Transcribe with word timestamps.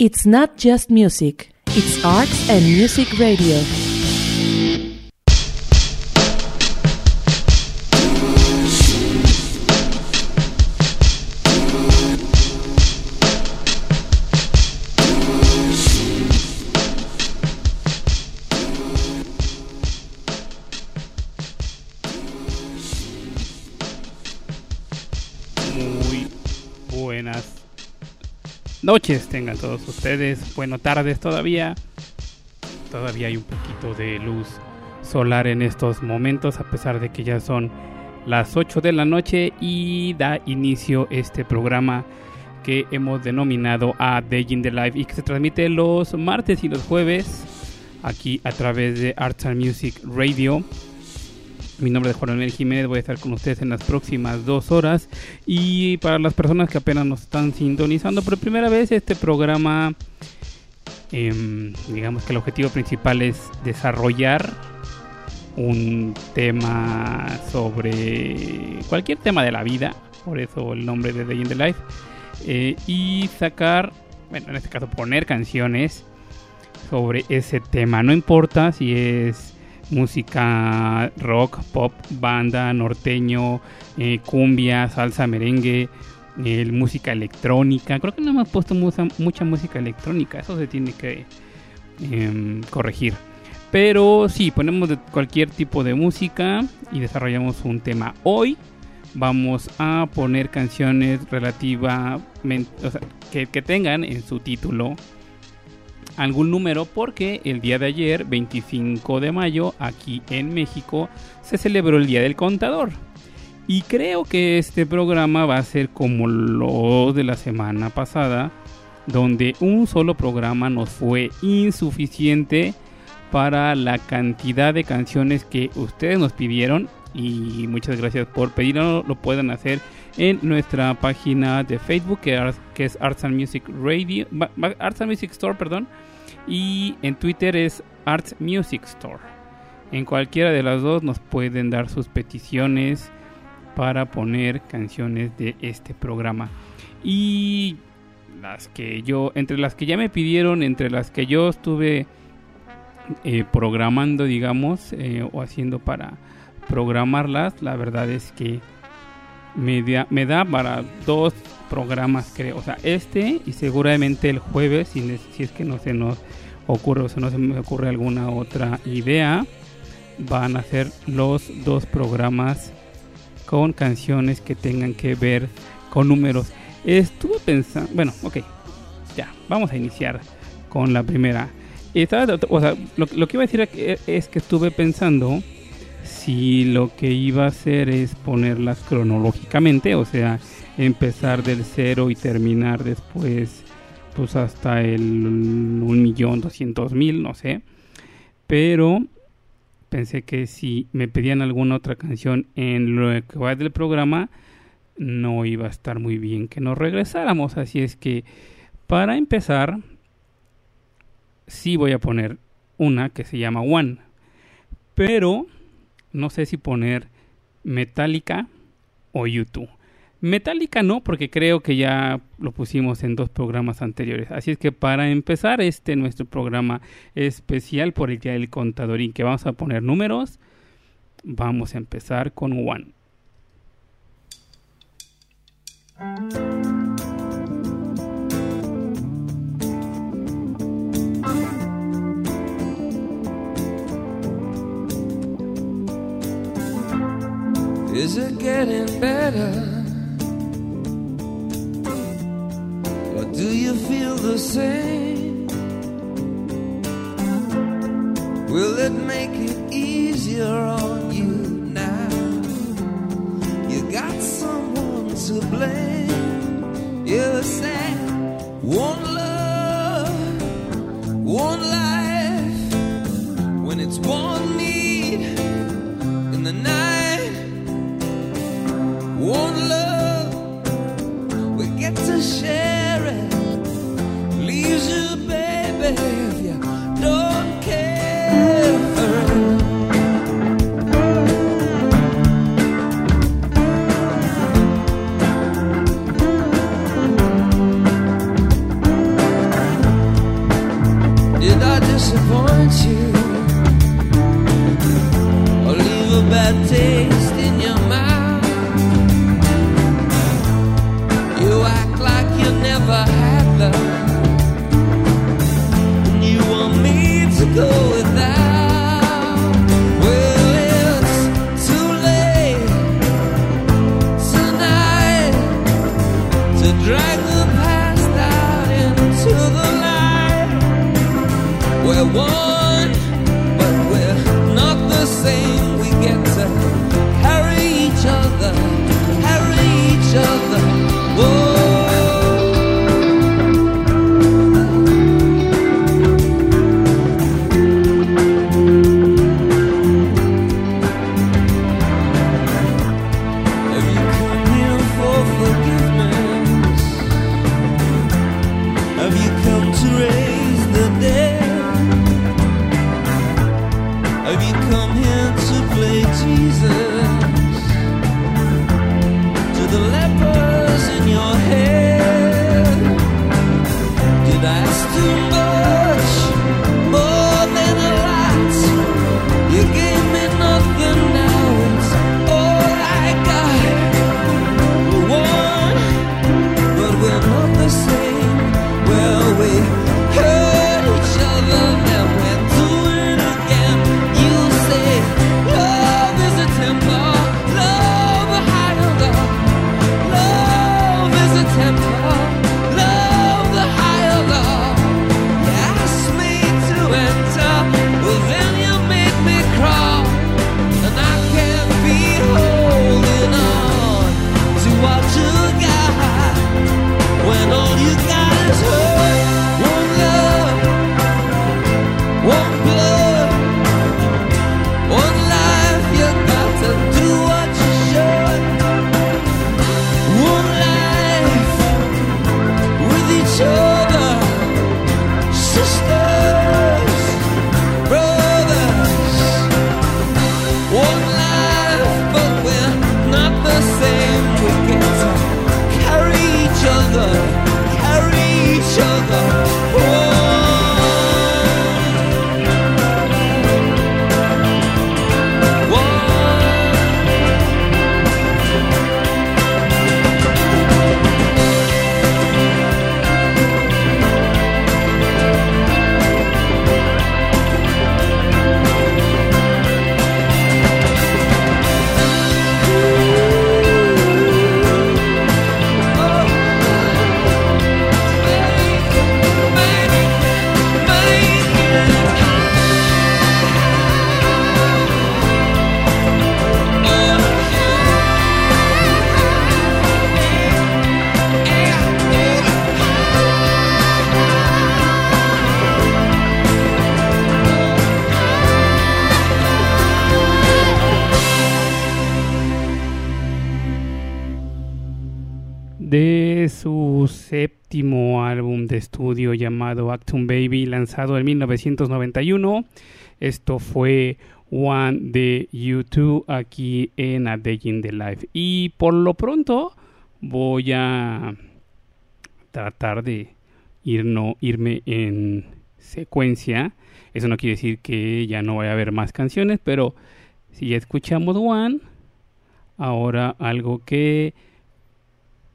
It's 0.00 0.24
not 0.24 0.56
just 0.56 0.88
music, 0.88 1.50
it's 1.66 2.02
arts 2.02 2.48
and 2.48 2.64
music 2.64 3.18
radio. 3.18 3.89
Noches 28.90 29.28
tengan 29.28 29.56
todos 29.56 29.86
ustedes. 29.86 30.56
Bueno, 30.56 30.80
tardes 30.80 31.20
todavía. 31.20 31.76
Todavía 32.90 33.28
hay 33.28 33.36
un 33.36 33.44
poquito 33.44 33.94
de 33.94 34.18
luz 34.18 34.48
solar 35.00 35.46
en 35.46 35.62
estos 35.62 36.02
momentos, 36.02 36.58
a 36.58 36.68
pesar 36.68 36.98
de 36.98 37.10
que 37.10 37.22
ya 37.22 37.38
son 37.38 37.70
las 38.26 38.56
8 38.56 38.80
de 38.80 38.90
la 38.90 39.04
noche 39.04 39.52
y 39.60 40.14
da 40.14 40.40
inicio 40.44 41.06
este 41.12 41.44
programa 41.44 42.04
que 42.64 42.84
hemos 42.90 43.22
denominado 43.22 43.94
a 44.00 44.20
Day 44.22 44.44
in 44.48 44.60
the 44.60 44.72
Life 44.72 44.98
y 44.98 45.04
que 45.04 45.14
se 45.14 45.22
transmite 45.22 45.68
los 45.68 46.14
martes 46.14 46.64
y 46.64 46.68
los 46.68 46.82
jueves 46.82 47.44
aquí 48.02 48.40
a 48.42 48.50
través 48.50 48.98
de 49.00 49.14
Arts 49.16 49.46
and 49.46 49.64
Music 49.64 50.00
Radio 50.02 50.64
mi 51.80 51.90
nombre 51.90 52.10
es 52.10 52.16
Juan 52.16 52.30
Manuel 52.30 52.52
Jiménez, 52.52 52.86
voy 52.86 52.96
a 52.96 53.00
estar 53.00 53.18
con 53.18 53.32
ustedes 53.32 53.62
en 53.62 53.70
las 53.70 53.82
próximas 53.82 54.44
dos 54.44 54.70
horas. 54.70 55.08
Y 55.46 55.96
para 55.98 56.18
las 56.18 56.34
personas 56.34 56.68
que 56.68 56.78
apenas 56.78 57.06
nos 57.06 57.22
están 57.22 57.54
sintonizando 57.54 58.22
por 58.22 58.38
primera 58.38 58.68
vez, 58.68 58.92
este 58.92 59.16
programa, 59.16 59.94
em, 61.12 61.72
digamos 61.88 62.24
que 62.24 62.32
el 62.32 62.38
objetivo 62.38 62.68
principal 62.70 63.22
es 63.22 63.38
desarrollar 63.64 64.50
un 65.56 66.14
tema 66.34 67.26
sobre 67.50 68.78
cualquier 68.88 69.18
tema 69.18 69.42
de 69.44 69.52
la 69.52 69.62
vida, 69.62 69.94
por 70.24 70.38
eso 70.38 70.72
el 70.74 70.84
nombre 70.84 71.12
de 71.12 71.24
Day 71.24 71.40
in 71.40 71.48
the 71.48 71.54
Life, 71.54 71.80
eh, 72.46 72.76
y 72.86 73.28
sacar, 73.38 73.92
bueno, 74.30 74.48
en 74.50 74.56
este 74.56 74.68
caso 74.68 74.88
poner 74.88 75.26
canciones 75.26 76.04
sobre 76.88 77.24
ese 77.28 77.60
tema. 77.60 78.02
No 78.02 78.12
importa 78.12 78.72
si 78.72 78.94
es 78.94 79.54
música 79.90 81.10
rock, 81.18 81.60
pop, 81.72 81.92
banda, 82.10 82.72
norteño, 82.72 83.60
eh, 83.98 84.20
cumbia, 84.24 84.88
salsa, 84.88 85.26
merengue, 85.26 85.88
música 86.72 87.12
electrónica. 87.12 87.98
Creo 87.98 88.14
que 88.14 88.22
no 88.22 88.30
hemos 88.30 88.48
puesto 88.48 88.74
mucha, 88.74 89.06
mucha 89.18 89.44
música 89.44 89.78
electrónica, 89.78 90.40
eso 90.40 90.56
se 90.56 90.66
tiene 90.66 90.92
que 90.92 91.24
em, 92.10 92.62
corregir. 92.70 93.14
Pero 93.70 94.28
sí, 94.28 94.50
ponemos 94.50 94.88
de 94.88 94.96
cualquier 94.96 95.50
tipo 95.50 95.84
de 95.84 95.94
música 95.94 96.64
y 96.92 97.00
desarrollamos 97.00 97.64
un 97.64 97.80
tema. 97.80 98.14
Hoy 98.24 98.56
vamos 99.14 99.70
a 99.78 100.08
poner 100.12 100.50
canciones 100.50 101.20
relativamente, 101.30 102.70
que, 103.30 103.46
que 103.46 103.62
tengan 103.62 104.02
en 104.04 104.22
su 104.22 104.40
título 104.40 104.96
algún 106.20 106.50
número 106.50 106.84
porque 106.84 107.40
el 107.44 107.62
día 107.62 107.78
de 107.78 107.86
ayer, 107.86 108.26
25 108.26 109.20
de 109.20 109.32
mayo, 109.32 109.74
aquí 109.78 110.20
en 110.28 110.52
México, 110.52 111.08
se 111.42 111.56
celebró 111.56 111.96
el 111.96 112.06
Día 112.06 112.20
del 112.20 112.36
Contador. 112.36 112.90
Y 113.66 113.80
creo 113.82 114.24
que 114.24 114.58
este 114.58 114.84
programa 114.84 115.46
va 115.46 115.56
a 115.56 115.62
ser 115.62 115.88
como 115.88 116.28
lo 116.28 117.14
de 117.14 117.24
la 117.24 117.36
semana 117.36 117.88
pasada, 117.88 118.50
donde 119.06 119.56
un 119.60 119.86
solo 119.86 120.14
programa 120.14 120.68
nos 120.68 120.90
fue 120.90 121.30
insuficiente 121.40 122.74
para 123.32 123.74
la 123.74 123.96
cantidad 123.96 124.74
de 124.74 124.84
canciones 124.84 125.44
que 125.44 125.70
ustedes 125.74 126.18
nos 126.18 126.32
pidieron. 126.32 126.90
Y 127.14 127.66
muchas 127.66 127.98
gracias 127.98 128.26
por 128.26 128.50
pedirlo, 128.50 129.04
lo 129.08 129.14
pueden 129.14 129.50
hacer 129.50 129.80
en 130.18 130.38
nuestra 130.42 130.92
página 131.00 131.64
de 131.64 131.78
Facebook 131.78 132.20
que, 132.20 132.52
es 132.76 132.98
Arts 133.00 133.24
and 133.24 133.36
Music 133.36 133.62
Radio, 133.82 134.26
Arts 134.78 135.00
and 135.00 135.10
Music 135.10 135.30
Store, 135.30 135.54
perdón 135.54 135.88
y 136.46 136.96
en 137.02 137.14
Twitter 137.14 137.56
es 137.56 137.82
Arts 138.04 138.36
Music 138.38 138.82
Store. 138.84 139.22
En 139.92 140.04
cualquiera 140.04 140.50
de 140.50 140.62
las 140.62 140.82
dos 140.82 141.02
nos 141.02 141.18
pueden 141.18 141.70
dar 141.70 141.88
sus 141.88 142.08
peticiones 142.08 143.10
para 143.74 144.10
poner 144.10 144.60
canciones 144.62 145.36
de 145.36 145.56
este 145.60 145.94
programa. 145.94 146.48
Y 147.02 147.76
las 148.40 148.68
que 148.68 149.02
yo, 149.02 149.32
entre 149.34 149.58
las 149.58 149.74
que 149.74 149.86
ya 149.86 149.96
me 149.96 150.08
pidieron, 150.08 150.62
entre 150.62 150.90
las 150.90 151.10
que 151.10 151.26
yo 151.26 151.48
estuve 151.48 152.06
eh, 153.24 153.44
programando, 153.50 154.24
digamos, 154.24 154.92
eh, 154.92 155.26
o 155.30 155.42
haciendo 155.42 155.78
para 155.78 156.12
programarlas, 156.68 157.62
la 157.62 157.76
verdad 157.76 158.08
es 158.10 158.32
que 158.32 158.60
me 159.56 159.82
me 160.10 160.26
da 160.26 160.44
para 160.44 160.84
dos 161.06 161.34
programas, 161.70 162.32
creo. 162.34 162.58
O 162.58 162.62
sea, 162.62 162.76
este 162.82 163.40
y 163.46 163.52
seguramente 163.52 164.28
el 164.28 164.40
jueves, 164.40 164.88
si, 164.88 165.18
es 165.38 165.52
que 165.52 165.64
no 165.64 165.78
se 165.78 165.94
nos 165.94 166.18
ocurre 166.66 167.02
o 167.02 167.08
se 167.08 167.20
me 167.20 167.58
ocurre 167.58 167.88
alguna 167.88 168.28
otra 168.28 168.80
idea, 168.84 169.46
van 170.18 170.56
a 170.56 170.62
ser 170.62 170.88
los 171.06 171.64
dos 171.64 171.86
programas 171.86 172.72
con 173.46 173.72
canciones 173.72 174.40
que 174.40 174.54
tengan 174.54 174.94
que 174.94 175.14
ver 175.14 175.48
con 175.88 176.08
números. 176.08 176.48
Estuve 176.84 177.38
pensando, 177.44 177.90
bueno, 177.94 178.12
ok, 178.22 178.38
ya, 179.16 179.32
vamos 179.48 179.72
a 179.72 179.76
iniciar 179.76 180.20
con 180.68 180.92
la 180.92 181.02
primera. 181.02 181.48
o 182.48 182.60
sea, 182.60 182.76
lo, 182.96 183.06
lo, 183.14 183.28
que 183.28 183.36
iba 183.36 183.44
a 183.44 183.46
decir 183.46 183.68
es 184.06 184.28
que 184.28 184.38
estuve 184.38 184.70
pensando 184.70 185.42
si 186.04 186.64
lo 186.64 186.94
que 186.94 187.10
iba 187.10 187.44
a 187.44 187.48
hacer 187.48 187.88
es 187.88 188.14
ponerlas 188.14 188.78
cronológicamente, 188.80 189.94
o 189.94 190.04
sea, 190.04 190.38
empezar 190.76 191.42
del 191.42 191.64
cero 191.64 192.10
y 192.10 192.14
terminar 192.14 192.84
después 192.84 193.64
pues 194.14 194.36
hasta 194.36 194.82
el 194.82 195.00
un 195.02 196.02
millón 196.02 196.40
doscientos 196.40 196.92
mil 196.92 197.22
no 197.22 197.34
sé. 197.34 197.62
Pero 198.46 199.04
pensé 199.88 200.22
que 200.22 200.46
si 200.46 200.88
me 200.92 201.08
pedían 201.08 201.42
alguna 201.42 201.76
otra 201.76 201.96
canción 201.96 202.46
en 202.56 202.96
lo 202.96 203.26
que 203.26 203.38
va 203.38 203.54
del 203.54 203.70
programa 203.70 204.30
no 204.96 205.44
iba 205.44 205.66
a 205.66 205.70
estar 205.70 205.98
muy 205.98 206.18
bien 206.18 206.48
que 206.48 206.60
nos 206.60 206.76
regresáramos. 206.76 207.56
Así 207.56 207.80
es 207.80 207.96
que 207.96 208.24
para 208.86 209.16
empezar 209.16 209.78
sí 211.46 211.76
voy 211.76 211.92
a 211.92 211.98
poner 211.98 212.38
una 212.76 213.10
que 213.10 213.24
se 213.24 213.38
llama 213.38 213.62
One. 213.62 213.98
Pero 214.94 215.46
no 216.12 216.30
sé 216.30 216.46
si 216.46 216.56
poner 216.56 217.08
Metallica 217.62 218.48
o 219.12 219.26
YouTube 219.26 219.68
Metallica 220.20 220.82
no, 220.82 221.02
porque 221.02 221.30
creo 221.30 221.60
que 221.60 221.76
ya 221.76 222.20
lo 222.38 222.52
pusimos 222.52 223.02
en 223.02 223.16
dos 223.16 223.30
programas 223.30 223.82
anteriores. 223.82 224.30
Así 224.30 224.50
es 224.52 224.58
que 224.58 224.72
para 224.72 225.10
empezar 225.10 225.60
este 225.60 225.96
nuestro 225.96 226.26
programa 226.26 226.80
especial 227.14 227.92
por 227.92 228.10
el 228.10 228.18
Día 228.18 228.32
del 228.32 228.50
Contadorín, 228.50 229.12
que 229.12 229.22
vamos 229.22 229.46
a 229.46 229.52
poner 229.52 229.82
números, 229.82 230.38
vamos 231.24 231.74
a 231.74 231.78
empezar 231.78 232.32
con 232.32 232.52
One. 232.68 232.92
Better? 249.00 249.69
estudio 509.10 509.34
llamado 509.34 509.90
Actum 509.90 510.28
Baby, 510.28 510.66
lanzado 510.66 511.18
en 511.18 511.24
1991. 511.24 512.64
Esto 513.18 513.58
fue 513.58 514.18
One 514.52 514.98
de 515.00 515.48
YouTube 515.50 516.24
aquí 516.28 516.92
en 516.96 517.26
A 517.26 517.36
Day 517.36 517.58
in 517.64 517.82
the 517.82 517.90
Life. 517.90 518.28
Y 518.32 518.68
por 518.76 518.94
lo 518.94 519.14
pronto 519.14 519.72
voy 520.20 520.70
a 520.70 521.34
tratar 522.52 523.02
de 523.02 523.34
ir, 523.82 524.04
no, 524.04 524.36
irme 524.40 524.82
en 524.86 525.44
secuencia. 525.78 526.72
Eso 527.12 527.26
no 527.26 527.36
quiere 527.36 527.56
decir 527.56 527.78
que 527.78 528.28
ya 528.28 528.42
no 528.42 528.58
vaya 528.58 528.70
a 528.70 528.74
haber 528.74 528.92
más 528.92 529.12
canciones, 529.12 529.58
pero 529.64 529.96
si 530.52 530.68
ya 530.68 530.76
escuchamos 530.76 531.36
One, 531.36 531.80
ahora 532.76 533.34
algo 533.40 533.84
que 533.84 534.34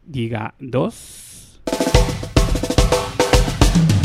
diga 0.05 0.55
dos 0.59 1.24
Thank 3.75 3.91
you. 3.91 4.04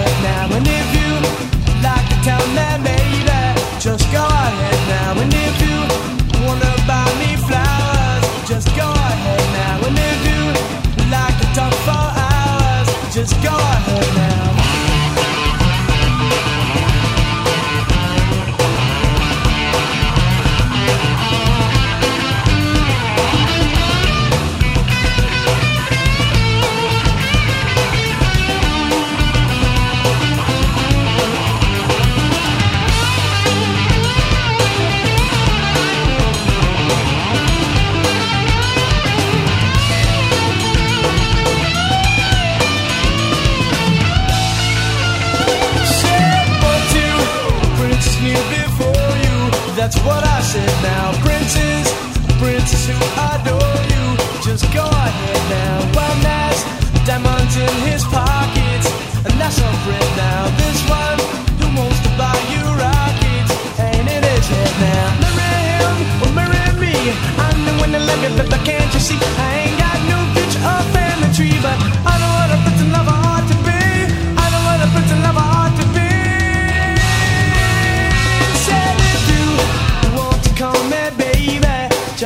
now. 0.23 0.55
And 0.55 0.67
if 0.67 0.87
you 0.95 1.09
like 1.83 2.11
just 3.81 4.11
go 4.11 4.23
ahead 4.23 4.79
now. 4.89 5.21
And 5.21 5.33
if 5.33 5.55
you 5.65 6.45
wanna 6.45 6.71
buy 6.85 7.09
me 7.17 7.35
flowers, 7.47 8.47
just 8.47 8.67
go 8.75 8.87
ahead 8.91 9.41
now. 9.57 9.87
And 9.87 9.97
if 9.97 10.19
you 10.29 10.41
like 11.09 11.35
to 11.41 11.47
talk 11.55 11.73
for 11.87 12.05
hours, 12.21 13.13
just 13.15 13.33
go 13.41 13.55
ahead 13.55 14.00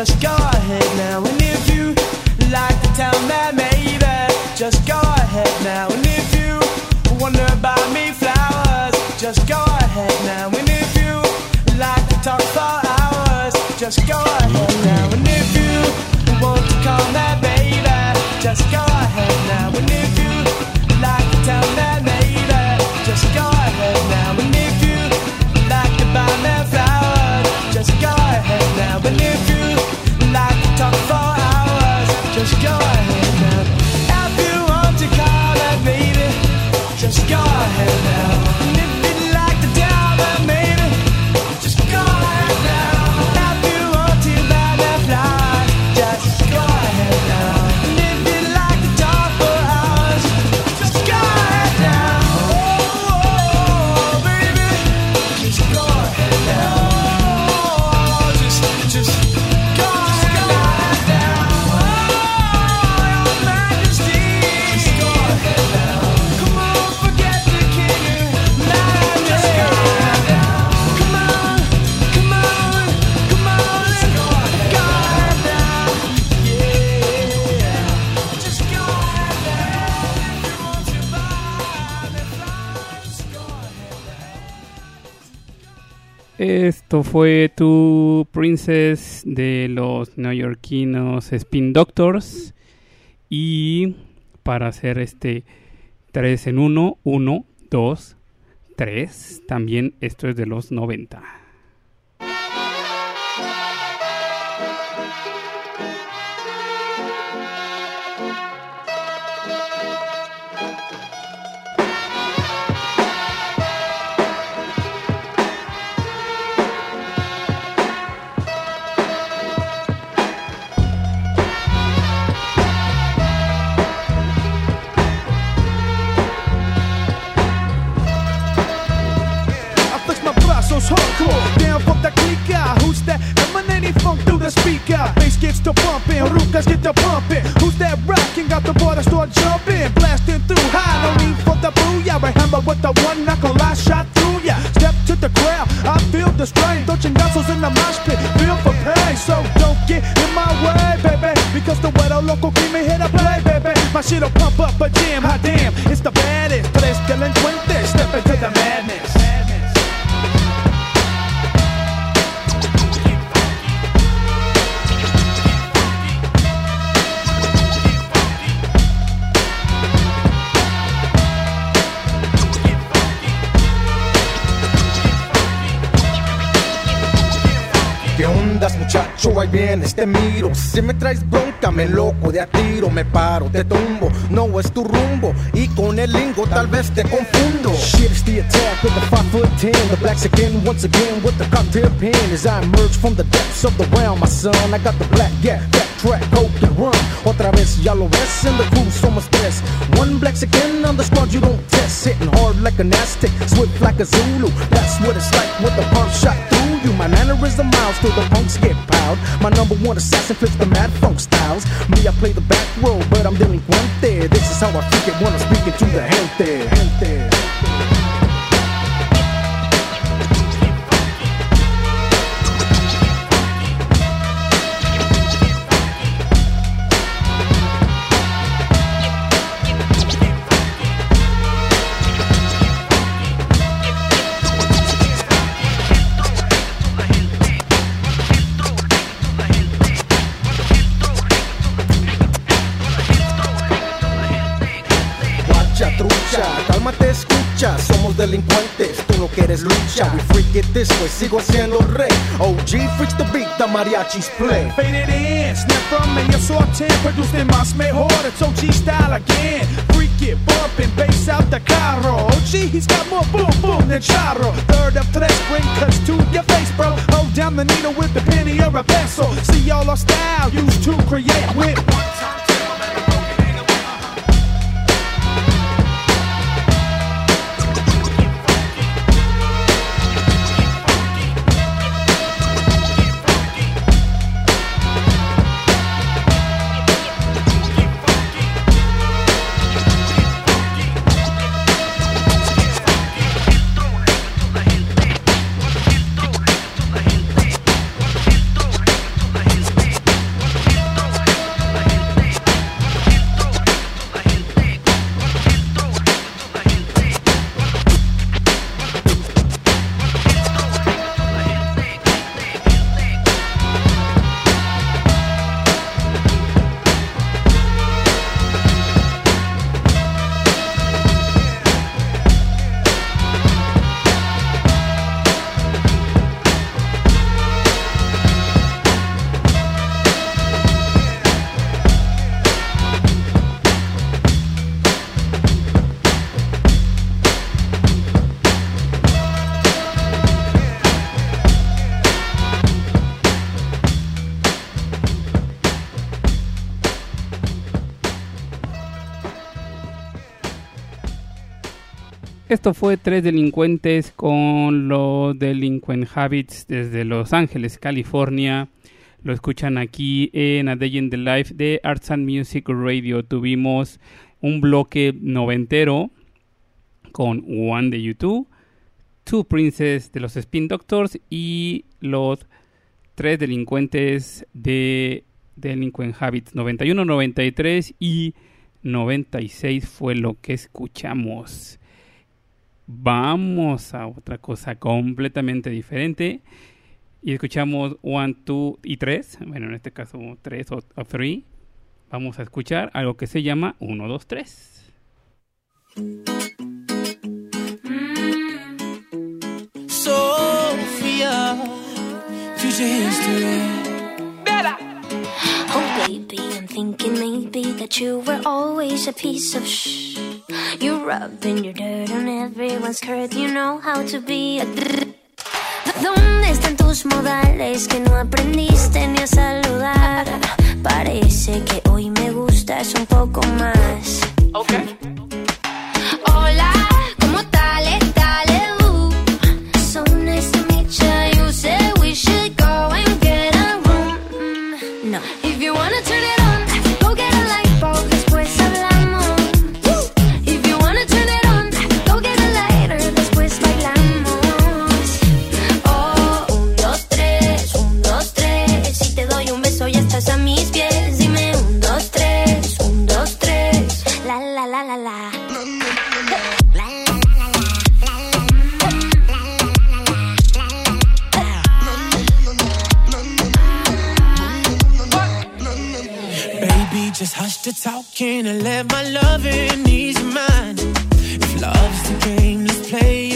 just 0.05 0.21
go 0.21 0.35
ahead 0.35 0.97
now. 0.97 1.17
And 1.25 1.41
if 1.41 1.67
you 1.73 1.95
like 2.51 2.79
to 2.83 2.89
tell 2.93 3.19
me 3.53 3.97
just 4.55 4.87
go 4.87 4.99
ahead 4.99 5.49
now. 5.63 5.87
And 5.89 6.05
if 6.05 6.27
you 6.37 6.59
wonder 7.19 7.45
about 7.51 7.91
me 7.91 8.11
flowers, 8.11 8.93
just 9.19 9.47
go 9.47 9.63
ahead 9.81 10.13
now. 10.25 10.47
And 10.47 10.69
if 10.69 10.91
you 10.95 11.13
like 11.79 12.05
to 12.09 12.17
talk 12.21 12.41
for 12.53 12.75
hours, 12.93 13.53
just 13.79 14.05
go 14.07 14.21
ahead 14.21 14.73
now. 14.85 15.09
And 15.15 15.27
if 15.27 15.49
you 15.57 15.73
want 16.39 16.61
to 16.61 16.75
baby, 17.41 17.81
just 18.39 18.61
go 18.71 18.83
ahead 18.85 19.35
now. 19.47 19.74
Esto 86.95 87.11
fue 87.11 87.51
tu 87.53 88.25
Princess 88.31 89.23
de 89.25 89.67
los 89.69 90.17
neoyorquinos 90.17 91.33
Spin 91.33 91.73
Doctors. 91.73 92.53
Y 93.29 93.97
para 94.43 94.67
hacer 94.67 94.99
este 94.99 95.43
3 96.13 96.47
en 96.47 96.57
1, 96.57 96.97
1, 97.03 97.45
2, 97.69 98.17
3. 98.77 99.41
También 99.45 99.95
esto 99.99 100.29
es 100.29 100.37
de 100.37 100.45
los 100.45 100.71
90. 100.71 101.21
To 135.65 135.73
bumping, 135.81 136.21
rucas 136.29 136.67
get 136.67 136.83
to 136.83 136.93
pumping. 136.93 137.41
Who's 137.57 137.73
that 137.81 137.97
rocking? 138.05 138.47
Got 138.47 138.69
the 138.69 138.73
to 138.77 139.01
start 139.01 139.31
jumping, 139.33 139.89
blasting 139.97 140.37
through 140.45 140.61
high. 140.69 141.01
No 141.01 141.09
need 141.25 141.37
for 141.41 141.57
the 141.57 141.73
booyah. 141.73 142.21
I 142.21 142.29
hammer 142.37 142.61
with 142.61 142.85
the 142.85 142.93
one 143.01 143.25
knuckle, 143.25 143.57
I 143.57 143.73
shot 143.73 144.05
through 144.13 144.45
ya. 144.45 144.53
Step 144.77 144.93
to 145.09 145.15
the 145.17 145.29
crowd, 145.41 145.65
I 145.81 145.97
feel 146.13 146.29
the 146.37 146.45
strain. 146.45 146.85
Dos 146.85 147.01
chingazos 147.01 147.49
in 147.49 147.61
the 147.65 147.71
mosh 147.73 147.97
pit, 148.05 148.21
feel 148.37 148.53
for 148.61 148.77
pain. 148.85 149.17
So 149.17 149.41
don't 149.57 149.81
get 149.89 150.05
in 150.05 150.29
my 150.37 150.45
way, 150.61 151.01
baby, 151.01 151.33
because 151.49 151.81
the 151.81 151.89
weather 151.97 152.21
local 152.21 152.51
give 152.51 152.71
me 152.71 152.85
here 152.85 153.01
to 153.01 153.09
play, 153.09 153.41
baby. 153.41 153.73
My 153.89 154.05
shit'll 154.05 154.29
pump 154.37 154.59
up 154.59 154.77
a 154.77 154.87
jam, 154.93 155.23
hot 155.25 155.41
damn, 155.41 155.73
it's 155.89 155.99
the 155.99 156.11
baddest. 156.11 156.69
Tres 156.77 156.97
delincuentes, 157.09 157.89
step 157.89 158.13
into 158.13 158.37
the 158.37 158.53
muchacho? 178.95 179.39
Ahí 179.39 179.47
vienes, 179.49 179.95
te 179.95 180.05
miro 180.05 180.53
Si 180.53 180.81
me 180.81 180.93
traes 180.93 181.27
bronca, 181.29 181.71
me 181.71 181.87
loco 181.87 182.31
de 182.31 182.41
a 182.41 182.47
tiro 182.47 182.89
Me 182.89 183.05
paro, 183.05 183.47
te 183.47 183.63
tumbo, 183.63 184.09
no 184.29 184.59
es 184.59 184.71
tu 184.71 184.83
rumbo 184.83 185.33
Y 185.53 185.67
con 185.69 185.97
el 185.99 186.11
lingo 186.11 186.45
tal 186.47 186.67
vez 186.67 186.89
te 186.91 187.03
confundo 187.03 187.73
Shit, 187.73 188.11
it's 188.11 188.23
the 188.23 188.39
attack 188.39 188.83
with 188.83 188.93
the 188.93 189.01
5 189.01 189.25
foot 189.31 189.49
10. 189.59 189.71
The 189.89 189.97
blacks 189.97 190.25
again, 190.25 190.63
once 190.63 190.83
again, 190.83 191.21
with 191.23 191.37
the 191.37 191.45
cocktail 191.45 191.89
pen. 191.99 192.15
As 192.31 192.45
I 192.45 192.61
emerge 192.61 192.95
from 192.97 193.15
the 193.15 193.23
depths 193.25 193.63
of 193.63 193.77
the 193.77 193.85
realm, 193.97 194.19
my 194.19 194.27
son, 194.27 194.55
I 194.73 194.77
got 194.77 194.97
the 194.99 195.05
black 195.05 195.31
gap, 195.41 195.61
backtrack, 196.05 196.23
hope 196.37 196.59
to 196.59 196.67
run. 196.81 196.93
Otra 197.25 197.51
vez, 197.51 197.79
ya 197.83 197.93
lo 197.93 198.07
ves, 198.07 198.45
in 198.45 198.57
the 198.57 198.63
crew, 198.71 198.89
somos 198.91 199.27
tres. 199.29 199.61
One 199.97 200.19
black 200.19 200.41
again 200.41 200.85
on 200.85 200.97
the 200.97 201.03
squad, 201.03 201.33
you 201.33 201.41
don't 201.41 201.59
test. 201.69 202.05
Hitting 202.05 202.27
hard 202.33 202.61
like 202.61 202.79
an 202.79 202.93
Aztec, 202.93 203.31
swift 203.47 203.81
like 203.81 203.99
a 203.99 204.05
Zulu. 204.05 204.49
That's 204.69 204.99
what 205.01 205.15
it's 205.15 205.31
like 205.33 205.59
with 205.59 205.75
the 205.75 205.83
pump 205.93 206.11
shot 206.11 206.37
through 206.49 206.77
you. 206.83 206.93
My 206.97 207.07
mannerism 207.07 207.69
miles 207.69 207.97
till 207.99 208.11
the 208.11 208.27
punks 208.29 208.57
get 208.57 208.75
piled. 208.87 209.19
My 209.41 209.49
number 209.49 209.75
one 209.75 209.97
assassin 209.97 210.35
flips 210.35 210.55
the 210.55 210.67
mad 210.67 210.91
funk 211.01 211.19
styles. 211.19 211.65
Me, 211.89 212.07
I 212.07 212.11
play 212.19 212.31
the 212.31 212.41
back 212.41 212.67
row, 212.81 212.99
but 213.09 213.25
I'm 213.25 213.35
delinquente. 213.35 214.29
This 214.29 214.51
is 214.51 214.59
how 214.59 214.69
I 214.69 214.81
freak 214.89 215.07
it 215.07 215.21
when 215.21 215.33
I'm 215.33 215.39
speaking 215.39 215.73
to 215.73 215.85
the 215.85 216.01
gente. 216.09 216.69
gente. 216.75 217.34
Delincuentes, 248.25 248.97
tú 249.07 249.17
no 249.19 249.27
quieres 249.27 249.61
lucha. 249.61 250.11
We 250.13 250.19
freak 250.33 250.55
it 250.55 250.65
this 250.73 250.89
way, 250.99 251.09
sigo 251.09 251.39
siendo 251.39 251.79
rey. 251.93 252.09
OG 252.39 252.89
freaks 252.97 253.13
the 253.17 253.25
beat, 253.31 253.47
the 253.57 253.67
mariachis 253.67 254.29
play. 254.37 254.71
Faded 254.75 255.09
in, 255.09 255.55
snap 255.55 255.81
from 255.89 256.15
me, 256.15 256.23
medio 256.23 256.39
sorten, 256.39 256.87
produced 257.03 257.35
en 257.35 257.47
más 257.47 257.75
mejor, 257.75 258.11
it's 258.25 258.41
OG 258.41 258.73
style 258.73 259.13
again. 259.13 259.65
Freak 259.93 260.21
it, 260.21 260.37
bumping, 260.45 260.89
bass 260.95 261.29
out 261.29 261.49
the 261.51 261.59
carro. 261.59 262.25
OG, 262.33 262.71
he's 262.73 262.87
got 262.87 263.07
more 263.09 263.25
boom 263.31 263.53
boom 263.61 263.87
than 263.87 264.01
charro. 264.01 264.51
Third 264.73 264.97
of 264.97 265.07
tres, 265.13 265.35
bring 265.49 265.63
cuts 265.79 265.99
to 266.07 266.13
your 266.33 266.43
face, 266.43 266.71
bro. 266.75 266.95
Hold 267.13 267.33
down 267.33 267.55
the 267.55 267.65
needle 267.65 267.93
with 267.93 268.13
the 268.13 268.21
penny 268.31 268.59
or 268.59 268.75
a 268.75 268.83
pencil. 268.83 269.29
See 269.53 269.69
all 269.69 269.87
our 269.89 269.97
style 269.97 270.49
used 270.49 270.83
to 270.83 270.93
create 271.03 271.55
with 271.55 271.77
Esto 352.65 352.73
fue 352.73 352.97
Tres 352.97 353.23
Delincuentes 353.23 354.11
con 354.15 354.87
los 354.87 355.37
Delinquent 355.37 356.07
Habits 356.15 356.65
desde 356.67 357.05
Los 357.05 357.31
Ángeles, 357.31 357.77
California. 357.77 358.69
Lo 359.21 359.33
escuchan 359.33 359.77
aquí 359.77 360.31
en 360.33 360.69
A 360.69 360.75
Day 360.75 360.97
in 360.97 361.11
the 361.11 361.17
Life 361.17 361.53
de 361.53 361.79
Arts 361.83 362.09
and 362.09 362.27
Music 362.27 362.67
Radio. 362.67 363.23
Tuvimos 363.23 363.99
un 364.41 364.61
bloque 364.61 365.13
noventero 365.15 366.09
con 367.11 367.45
One 367.47 367.91
de 367.91 368.01
YouTube, 368.01 368.47
Two 369.25 369.43
Princes 369.43 370.11
de 370.11 370.21
los 370.21 370.35
Spin 370.35 370.67
Doctors 370.67 371.19
y 371.29 371.85
los 371.99 372.47
tres 373.13 373.37
delincuentes 373.37 374.47
de 374.53 375.23
Delinquent 375.55 376.15
Habits 376.19 376.55
91, 376.55 377.05
93 377.05 377.93
y 377.99 378.33
96 378.81 379.87
fue 379.87 380.15
lo 380.15 380.35
que 380.41 380.53
escuchamos. 380.53 381.77
Vamos 382.87 383.93
a 383.93 384.07
otra 384.07 384.37
cosa 384.37 384.75
completamente 384.75 385.69
diferente. 385.69 386.41
Y 387.21 387.33
escuchamos 387.33 387.97
1, 388.03 388.35
2 388.45 388.75
y 388.83 388.97
3. 388.97 389.39
Bueno, 389.47 389.67
en 389.67 389.73
este 389.73 389.91
caso 389.91 390.19
3 390.41 390.71
o 390.71 390.81
3. 391.03 391.43
Vamos 392.11 392.37
a 392.37 392.43
escuchar 392.43 392.91
algo 392.93 393.17
que 393.17 393.25
se 393.25 393.41
llama 393.41 393.75
1, 393.79 394.07
2, 394.07 394.27
3. 394.27 394.93
Sophia, 399.87 401.55
future 402.57 402.85
history. 402.85 403.85
Oh, 405.77 406.07
baby, 406.07 406.37
I'm 406.55 406.67
thinking 406.67 407.13
maybe 407.13 407.73
that 407.73 407.99
you 407.99 408.19
were 408.19 408.39
always 408.45 409.07
a 409.07 409.13
piece 409.13 409.55
of 409.55 409.65
shh. 409.65 410.34
You 410.47 411.03
rubbing 411.07 411.63
your 411.63 411.73
dirt 411.73 412.11
on 412.11 412.27
everyone's 412.27 412.97
skirt. 412.97 413.33
You 413.33 413.51
know 413.51 413.79
how 413.79 414.03
to 414.05 414.19
be 414.19 414.59
a. 414.59 414.65
¿Dónde 416.03 416.49
están 416.51 416.77
tus 416.77 417.05
modales 417.05 417.87
que 417.87 417.99
no 417.99 418.15
aprendiste 418.15 419.07
ni 419.07 419.19
a 419.19 419.27
saludar? 419.27 420.25
Parece 420.83 421.63
que 421.63 421.81
hoy 421.89 422.11
me 422.11 422.29
gustas 422.29 422.93
un 422.93 423.07
poco 423.07 423.41
más. 423.57 424.21
Hola, 424.53 425.24
the 467.65 467.71
talking 467.71 468.45
and 468.45 468.61
let 468.61 468.91
my 468.91 469.01
loving 469.09 469.87
ease 469.89 470.19
your 470.19 470.31
mind. 470.31 470.79
If 470.79 471.59
love's 471.59 472.03
the 472.09 472.37
game, 472.37 472.63
let's 472.65 472.87
play 472.87 473.34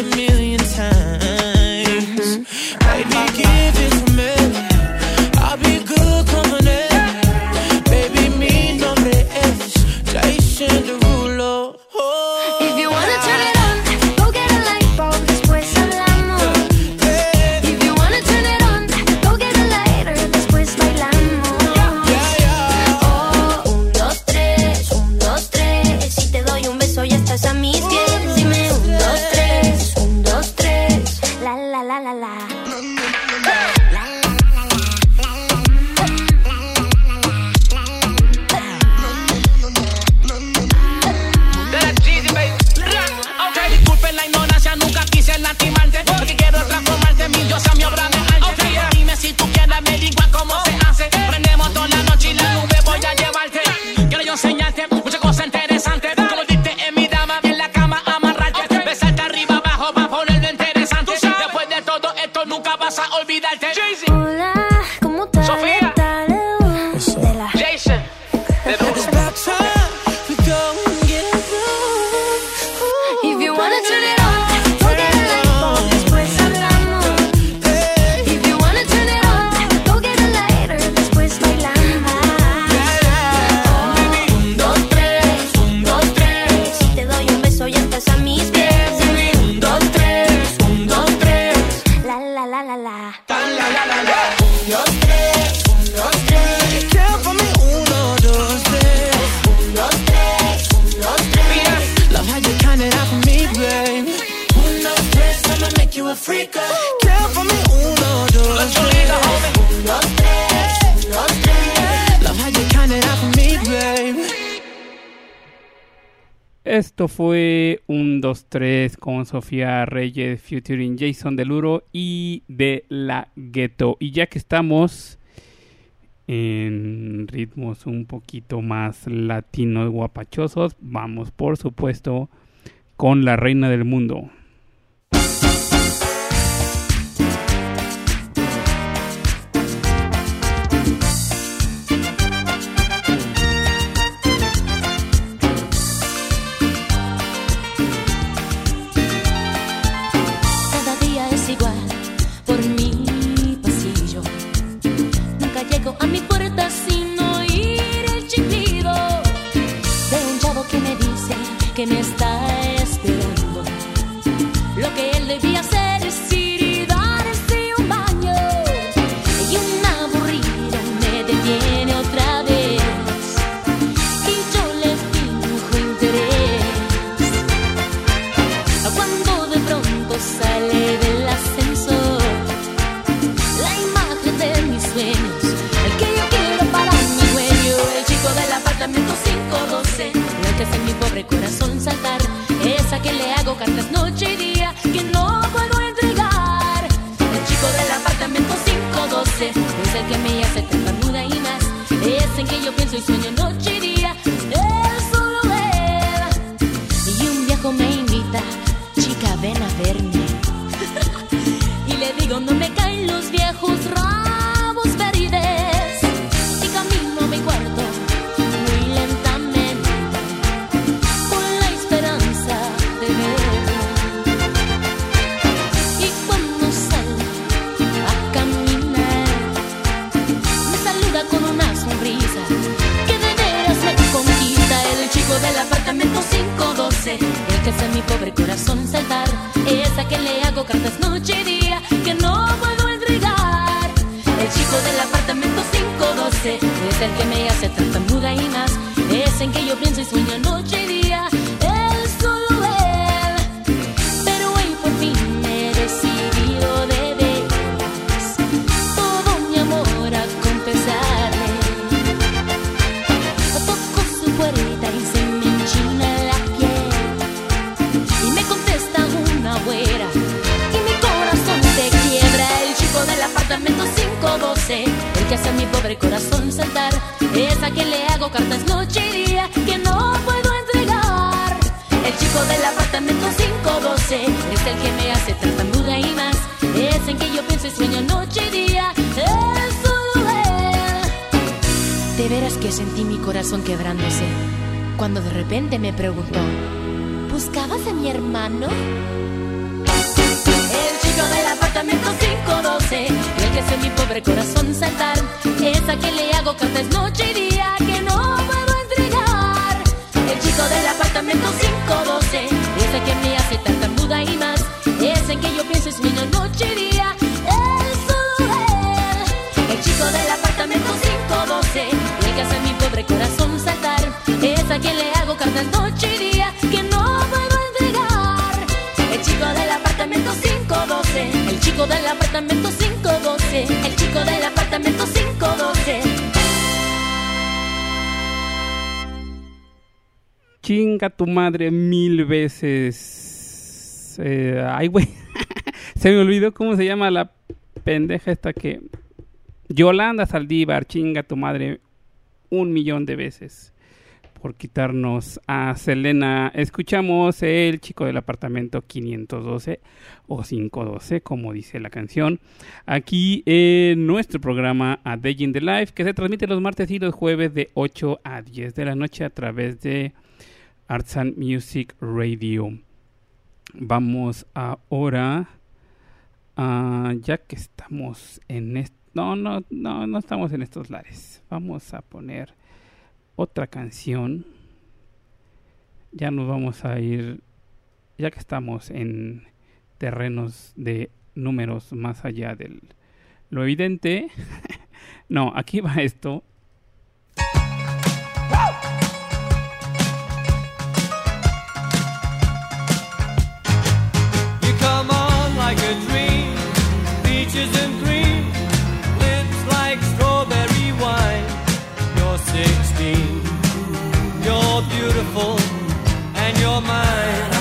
Sofía 119.26 119.86
Reyes, 119.86 120.42
featuring 120.42 120.98
Jason 120.98 121.36
Deluro 121.36 121.84
y 121.92 122.44
de 122.48 122.86
La 122.90 123.30
Ghetto. 123.36 123.98
Y 124.00 124.12
ya 124.12 124.28
que 124.28 124.38
estamos 124.38 125.20
en 126.28 127.28
ritmos 127.28 127.86
un 127.88 128.06
poquito 128.06 128.62
más 128.62 129.08
latinos 129.08 129.90
guapachosos, 129.90 130.76
vamos 130.80 131.32
por 131.32 131.58
supuesto 131.58 132.30
con 132.98 133.26
la 133.26 133.36
reina 133.36 133.70
del 133.70 133.86
mundo. 133.86 134.30
mi 238.00 238.06
pobre. 238.08 238.49
cuando 295.12 295.28
de 295.28 295.32
repente 295.32 295.80
me 295.80 295.92
preguntó, 295.92 296.38
¿buscabas 297.32 297.88
a 297.88 297.94
mi 297.94 298.12
hermano? 298.12 298.68
El 298.68 298.76
chico 301.02 301.26
del 301.26 301.48
apartamento 301.48 302.12
512, 302.20 303.08
el 303.08 303.52
que 303.52 303.60
hace 303.60 303.78
mi 303.78 303.90
pobre 303.90 304.22
corazón 304.22 304.76
saltar, 304.76 305.18
es 305.72 305.82
a 305.90 305.96
le 305.96 306.32
hago 306.34 306.56
cartas 306.56 306.89
del 331.90 332.06
apartamento 332.06 332.70
512, 332.70 333.64
el 333.64 333.96
chico 333.96 334.20
del 334.20 334.44
apartamento 334.44 335.04
512. 335.06 336.02
Chinga 340.62 341.10
tu 341.10 341.26
madre 341.26 341.72
mil 341.72 342.26
veces. 342.26 344.18
Eh, 344.20 344.64
ay, 344.66 344.88
güey. 344.88 345.08
se 345.96 346.12
me 346.12 346.20
olvidó 346.20 346.54
cómo 346.54 346.76
se 346.76 346.86
llama 346.86 347.10
la 347.10 347.32
pendeja 347.84 348.32
esta 348.32 348.54
que. 348.54 348.82
Yolanda 349.68 350.26
Saldívar, 350.26 350.86
chinga 350.86 351.24
tu 351.24 351.36
madre 351.36 351.80
un 352.50 352.72
millón 352.72 353.06
de 353.06 353.16
veces 353.16 353.74
por 354.40 354.56
quitarnos 354.56 355.40
a 355.48 355.76
Selena. 355.76 356.52
Escuchamos 356.56 357.44
El 357.44 357.80
chico 357.80 358.06
del 358.06 358.18
apartamento 358.18 358.82
512 358.82 359.80
o 360.28 360.42
512, 360.42 361.22
como 361.22 361.54
dice 361.54 361.80
la 361.80 361.90
canción, 361.90 362.40
aquí 362.86 363.44
en 363.46 364.08
nuestro 364.08 364.40
programa 364.42 365.00
A 365.04 365.18
Day 365.18 365.36
in 365.40 365.54
the 365.54 365.62
Life, 365.62 365.94
que 365.94 366.04
se 366.04 366.14
transmite 366.14 366.48
los 366.48 366.62
martes 366.62 366.90
y 366.90 367.00
los 367.00 367.14
jueves 367.14 367.54
de 367.54 367.70
8 367.74 368.22
a 368.24 368.42
10 368.42 368.74
de 368.76 368.86
la 368.86 368.96
noche 368.96 369.26
a 369.26 369.30
través 369.30 369.82
de 369.82 370.14
Arts 370.88 371.18
and 371.18 371.38
Music 371.38 371.96
Radio. 372.02 372.80
Vamos 373.74 374.48
ahora, 374.54 375.50
ya 376.58 377.38
que 377.38 377.56
estamos 377.56 378.42
en... 378.48 378.86
No, 379.14 379.36
no, 379.36 379.64
no, 379.70 380.08
no 380.08 380.18
estamos 380.18 380.54
en 380.54 380.62
estos 380.62 380.90
lares. 380.90 381.44
Vamos 381.50 381.94
a 381.94 382.02
poner 382.02 382.59
otra 383.40 383.68
canción. 383.68 384.46
Ya 386.12 386.30
nos 386.30 386.46
vamos 386.46 386.84
a 386.84 387.00
ir, 387.00 387.40
ya 388.18 388.32
que 388.32 388.40
estamos 388.40 388.90
en 388.90 389.48
terrenos 389.98 390.74
de 390.76 391.10
números 391.36 391.94
más 391.94 392.26
allá 392.26 392.56
del 392.56 392.82
lo 393.50 393.64
evidente. 393.64 394.28
no, 395.30 395.54
aquí 395.56 395.80
va 395.80 395.96
esto. 395.96 396.44
you're 416.60 416.82
mine. 416.82 417.59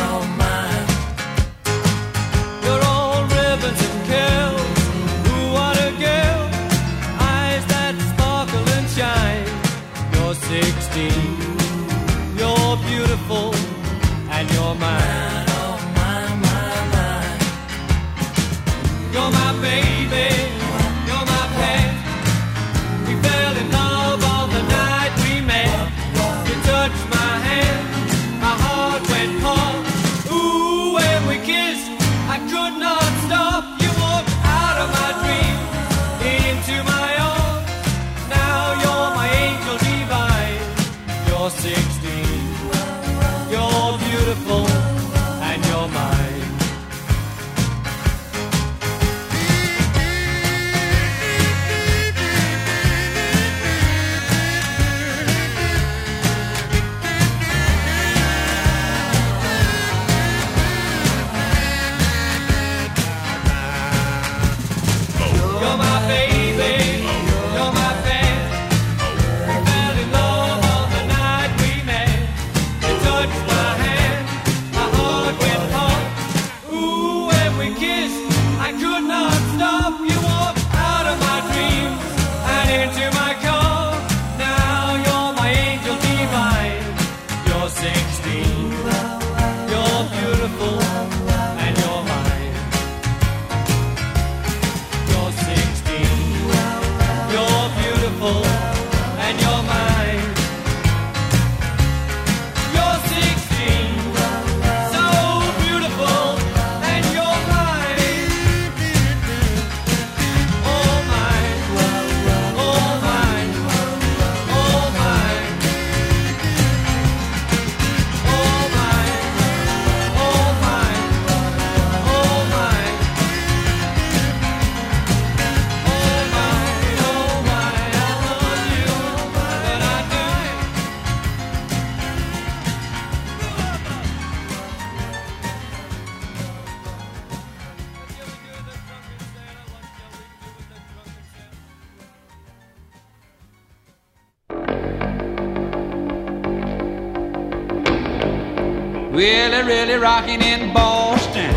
rocking 150.09 150.41
in 150.41 150.73
Boston, 150.73 151.53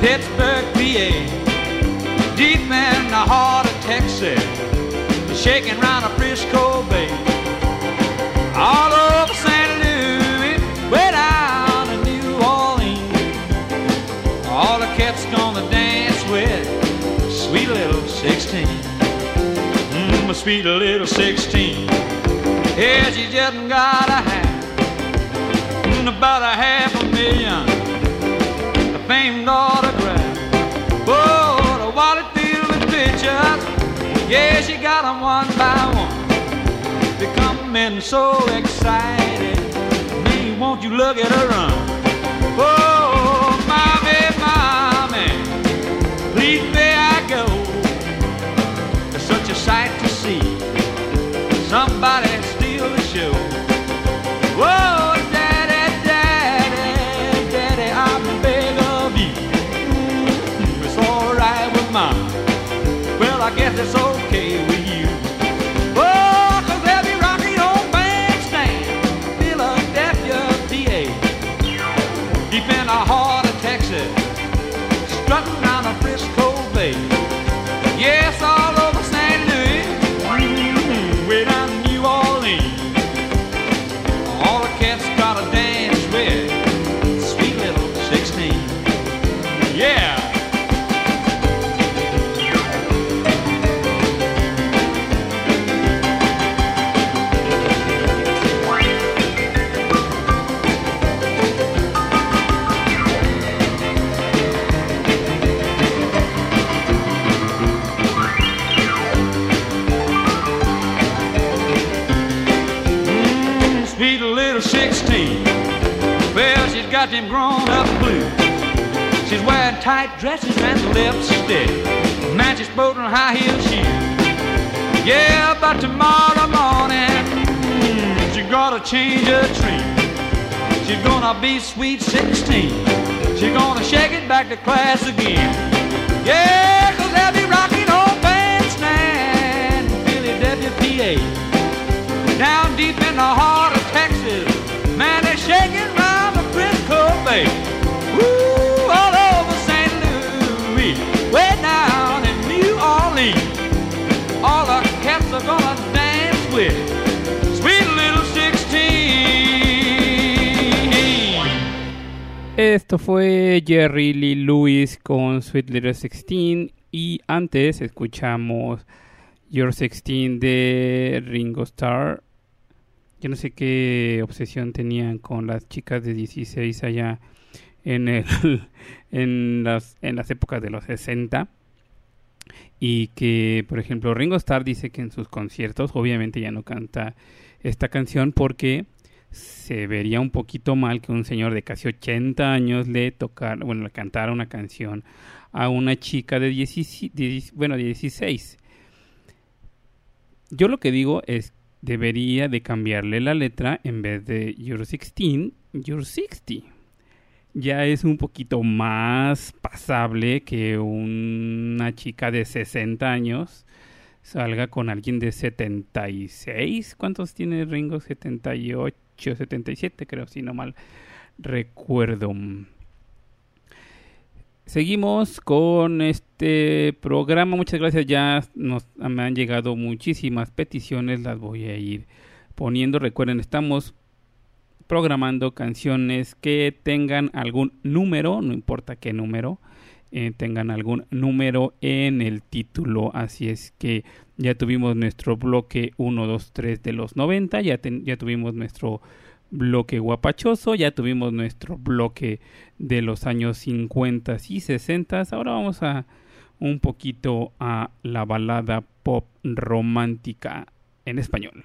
Pittsburgh, 0.00 0.64
PA, 0.72 1.10
deep 2.34 2.60
in 2.60 3.00
the 3.16 3.24
heart 3.32 3.66
of 3.66 3.76
Texas, 3.82 4.42
shaking 5.38 5.78
round 5.78 6.02
a 6.06 6.08
Frisco 6.16 6.82
Bay, 6.84 7.10
all 8.56 8.90
over 8.90 9.34
San 9.34 9.68
Luis, 9.84 10.62
way 10.90 11.10
down 11.10 11.88
to 11.88 11.96
New 12.08 12.28
Orleans, 12.40 13.36
all 14.48 14.78
the 14.78 14.90
cats 14.96 15.26
gonna 15.26 15.68
dance 15.68 16.22
with 16.30 16.64
sweet 17.30 17.68
little 17.68 18.08
16, 18.08 18.66
mm, 19.92 20.34
sweet 20.34 20.64
little 20.64 21.06
16, 21.06 21.86
yeah, 22.78 23.10
she 23.10 23.30
just 23.30 23.68
got 23.68 24.08
a 24.08 24.31
women 37.72 38.02
so 38.02 38.32
excited. 38.48 39.58
Me, 40.26 40.54
won't 40.58 40.82
you 40.82 40.90
look 40.90 41.16
at 41.16 41.32
her 41.32 41.48
run? 41.48 41.72
Oh, 42.58 43.56
mommy, 43.66 44.22
mommy, 44.44 45.30
please 46.34 46.62
may 46.74 46.94
I 46.94 47.26
go? 47.26 47.46
It's 49.16 49.24
such 49.24 49.48
a 49.48 49.54
sight 49.54 49.90
to 50.00 50.08
see. 50.08 50.40
Somebody 51.70 52.42
steal 52.42 52.90
the 52.90 53.00
show. 53.00 53.32
Oh, 54.58 54.58
mm, 54.58 54.58
Whoa. 54.58 55.02
Mom. 61.92 62.16
Well, 63.20 63.42
I 63.42 63.54
guess 63.54 63.78
it's 63.78 63.94
okay. 63.94 64.31
tomorrow 125.82 126.46
morning 126.46 127.10
mm, 127.34 128.32
she's 128.32 128.48
got 128.48 128.70
to 128.70 128.88
change 128.88 129.26
her 129.26 129.42
tree. 129.58 129.82
She's 130.86 131.02
gonna 131.02 131.40
be 131.40 131.58
sweet 131.58 132.00
16. 132.00 132.70
She's 133.36 133.52
gonna 133.52 133.82
shake 133.82 134.12
it 134.12 134.28
back 134.28 134.48
to 134.50 134.56
class 134.58 135.04
again. 135.08 135.52
Yeah! 136.24 136.81
Esto 162.72 162.96
fue 162.96 163.62
Jerry 163.66 164.14
Lee 164.14 164.34
Lewis 164.34 164.96
con 164.96 165.42
Sweet 165.42 165.68
Little 165.68 165.92
16 165.92 166.72
y 166.90 167.20
antes 167.26 167.82
escuchamos 167.82 168.86
Your 169.50 169.74
16 169.74 170.40
de 170.40 171.22
Ringo 171.22 171.64
Starr. 171.64 172.22
Yo 173.20 173.28
no 173.28 173.36
sé 173.36 173.50
qué 173.50 174.22
obsesión 174.24 174.72
tenían 174.72 175.18
con 175.18 175.46
las 175.46 175.68
chicas 175.68 176.02
de 176.02 176.14
16 176.14 176.82
allá 176.84 177.20
en, 177.84 178.08
el, 178.08 178.24
en, 179.10 179.64
las, 179.64 179.98
en 180.00 180.16
las 180.16 180.30
épocas 180.30 180.62
de 180.62 180.70
los 180.70 180.84
60 180.84 181.48
y 182.80 183.08
que, 183.08 183.66
por 183.68 183.80
ejemplo, 183.80 184.14
Ringo 184.14 184.36
Starr 184.36 184.64
dice 184.64 184.88
que 184.88 185.02
en 185.02 185.10
sus 185.10 185.28
conciertos 185.28 185.90
obviamente 185.92 186.40
ya 186.40 186.50
no 186.50 186.62
canta 186.62 187.16
esta 187.60 187.88
canción 187.88 188.32
porque 188.32 188.86
se 189.32 189.86
vería 189.86 190.20
un 190.20 190.30
poquito 190.30 190.76
mal 190.76 191.00
que 191.00 191.12
un 191.12 191.24
señor 191.24 191.54
de 191.54 191.62
casi 191.62 191.88
80 191.88 192.52
años 192.52 192.88
le 192.88 193.10
tocara, 193.10 193.64
bueno, 193.64 193.82
le 193.82 193.90
cantara 193.90 194.32
una 194.32 194.48
canción 194.48 195.04
a 195.52 195.68
una 195.68 195.96
chica 195.96 196.38
de 196.38 196.48
16, 196.48 197.52
bueno, 197.54 197.76
16. 197.76 198.58
Yo 200.50 200.68
lo 200.68 200.78
que 200.78 200.92
digo 200.92 201.22
es 201.26 201.52
debería 201.80 202.48
de 202.48 202.62
cambiarle 202.62 203.20
la 203.20 203.34
letra 203.34 203.80
en 203.84 204.02
vez 204.02 204.24
de 204.24 204.54
You're 204.54 204.84
16, 204.84 205.52
You're 205.72 206.04
60. 206.04 206.66
Ya 207.54 207.84
es 207.84 208.04
un 208.04 208.16
poquito 208.16 208.62
más 208.62 209.52
pasable 209.52 210.42
que 210.42 210.78
una 210.78 211.94
chica 211.94 212.30
de 212.30 212.44
60 212.44 213.10
años 213.10 213.66
salga 214.22 214.68
con 214.68 214.88
alguien 214.88 215.18
de 215.18 215.32
76. 215.32 216.94
¿Cuántos 216.96 217.34
tiene 217.34 217.64
Ringo? 217.64 218.00
78, 218.00 218.96
77 219.16 220.06
creo, 220.06 220.26
si 220.26 220.42
no 220.42 220.54
mal 220.54 220.74
recuerdo. 221.38 222.32
Seguimos 224.64 225.40
con 225.40 226.00
este 226.00 226.96
programa. 227.00 227.56
Muchas 227.56 227.80
gracias. 227.80 228.06
Ya 228.06 228.42
nos 228.54 228.86
me 228.96 229.22
han 229.22 229.34
llegado 229.34 229.76
muchísimas 229.76 230.50
peticiones. 230.50 231.20
Las 231.20 231.38
voy 231.38 231.64
a 231.64 231.76
ir 231.76 232.06
poniendo. 232.54 232.98
Recuerden, 232.98 233.40
estamos 233.40 233.94
programando 234.86 235.52
canciones 235.52 236.34
que 236.34 236.78
tengan 236.82 237.30
algún 237.32 237.72
número, 237.82 238.42
no 238.42 238.52
importa 238.52 238.96
qué 238.96 239.12
número, 239.12 239.58
eh, 240.12 240.32
tengan 240.36 240.70
algún 240.70 241.06
número 241.10 241.74
en 241.80 242.20
el 242.20 242.42
título. 242.42 243.10
Así 243.14 243.48
es 243.48 243.72
que 243.78 244.04
ya 244.36 244.54
tuvimos 244.54 244.94
nuestro 244.94 245.36
bloque 245.36 245.92
1, 245.96 246.26
2, 246.26 246.52
3 246.52 246.82
de 246.82 246.92
los 246.92 247.16
90, 247.16 247.60
ya, 247.62 247.80
ya 247.82 248.16
tuvimos 248.16 248.54
nuestro 248.54 249.00
bloque 249.50 249.98
guapachoso, 249.98 250.74
ya 250.74 250.90
tuvimos 250.90 251.32
nuestro 251.32 251.78
bloque 251.78 252.40
de 252.78 253.02
los 253.02 253.26
años 253.26 253.58
50 253.58 254.36
y 254.48 254.60
60. 254.60 255.22
Ahora 255.30 255.52
vamos 255.52 255.82
a 255.82 256.06
un 256.58 256.78
poquito 256.78 257.52
a 257.58 257.90
la 258.02 258.24
balada 258.24 258.84
pop 259.02 259.26
romántica 259.42 260.66
en 261.04 261.18
español. 261.18 261.64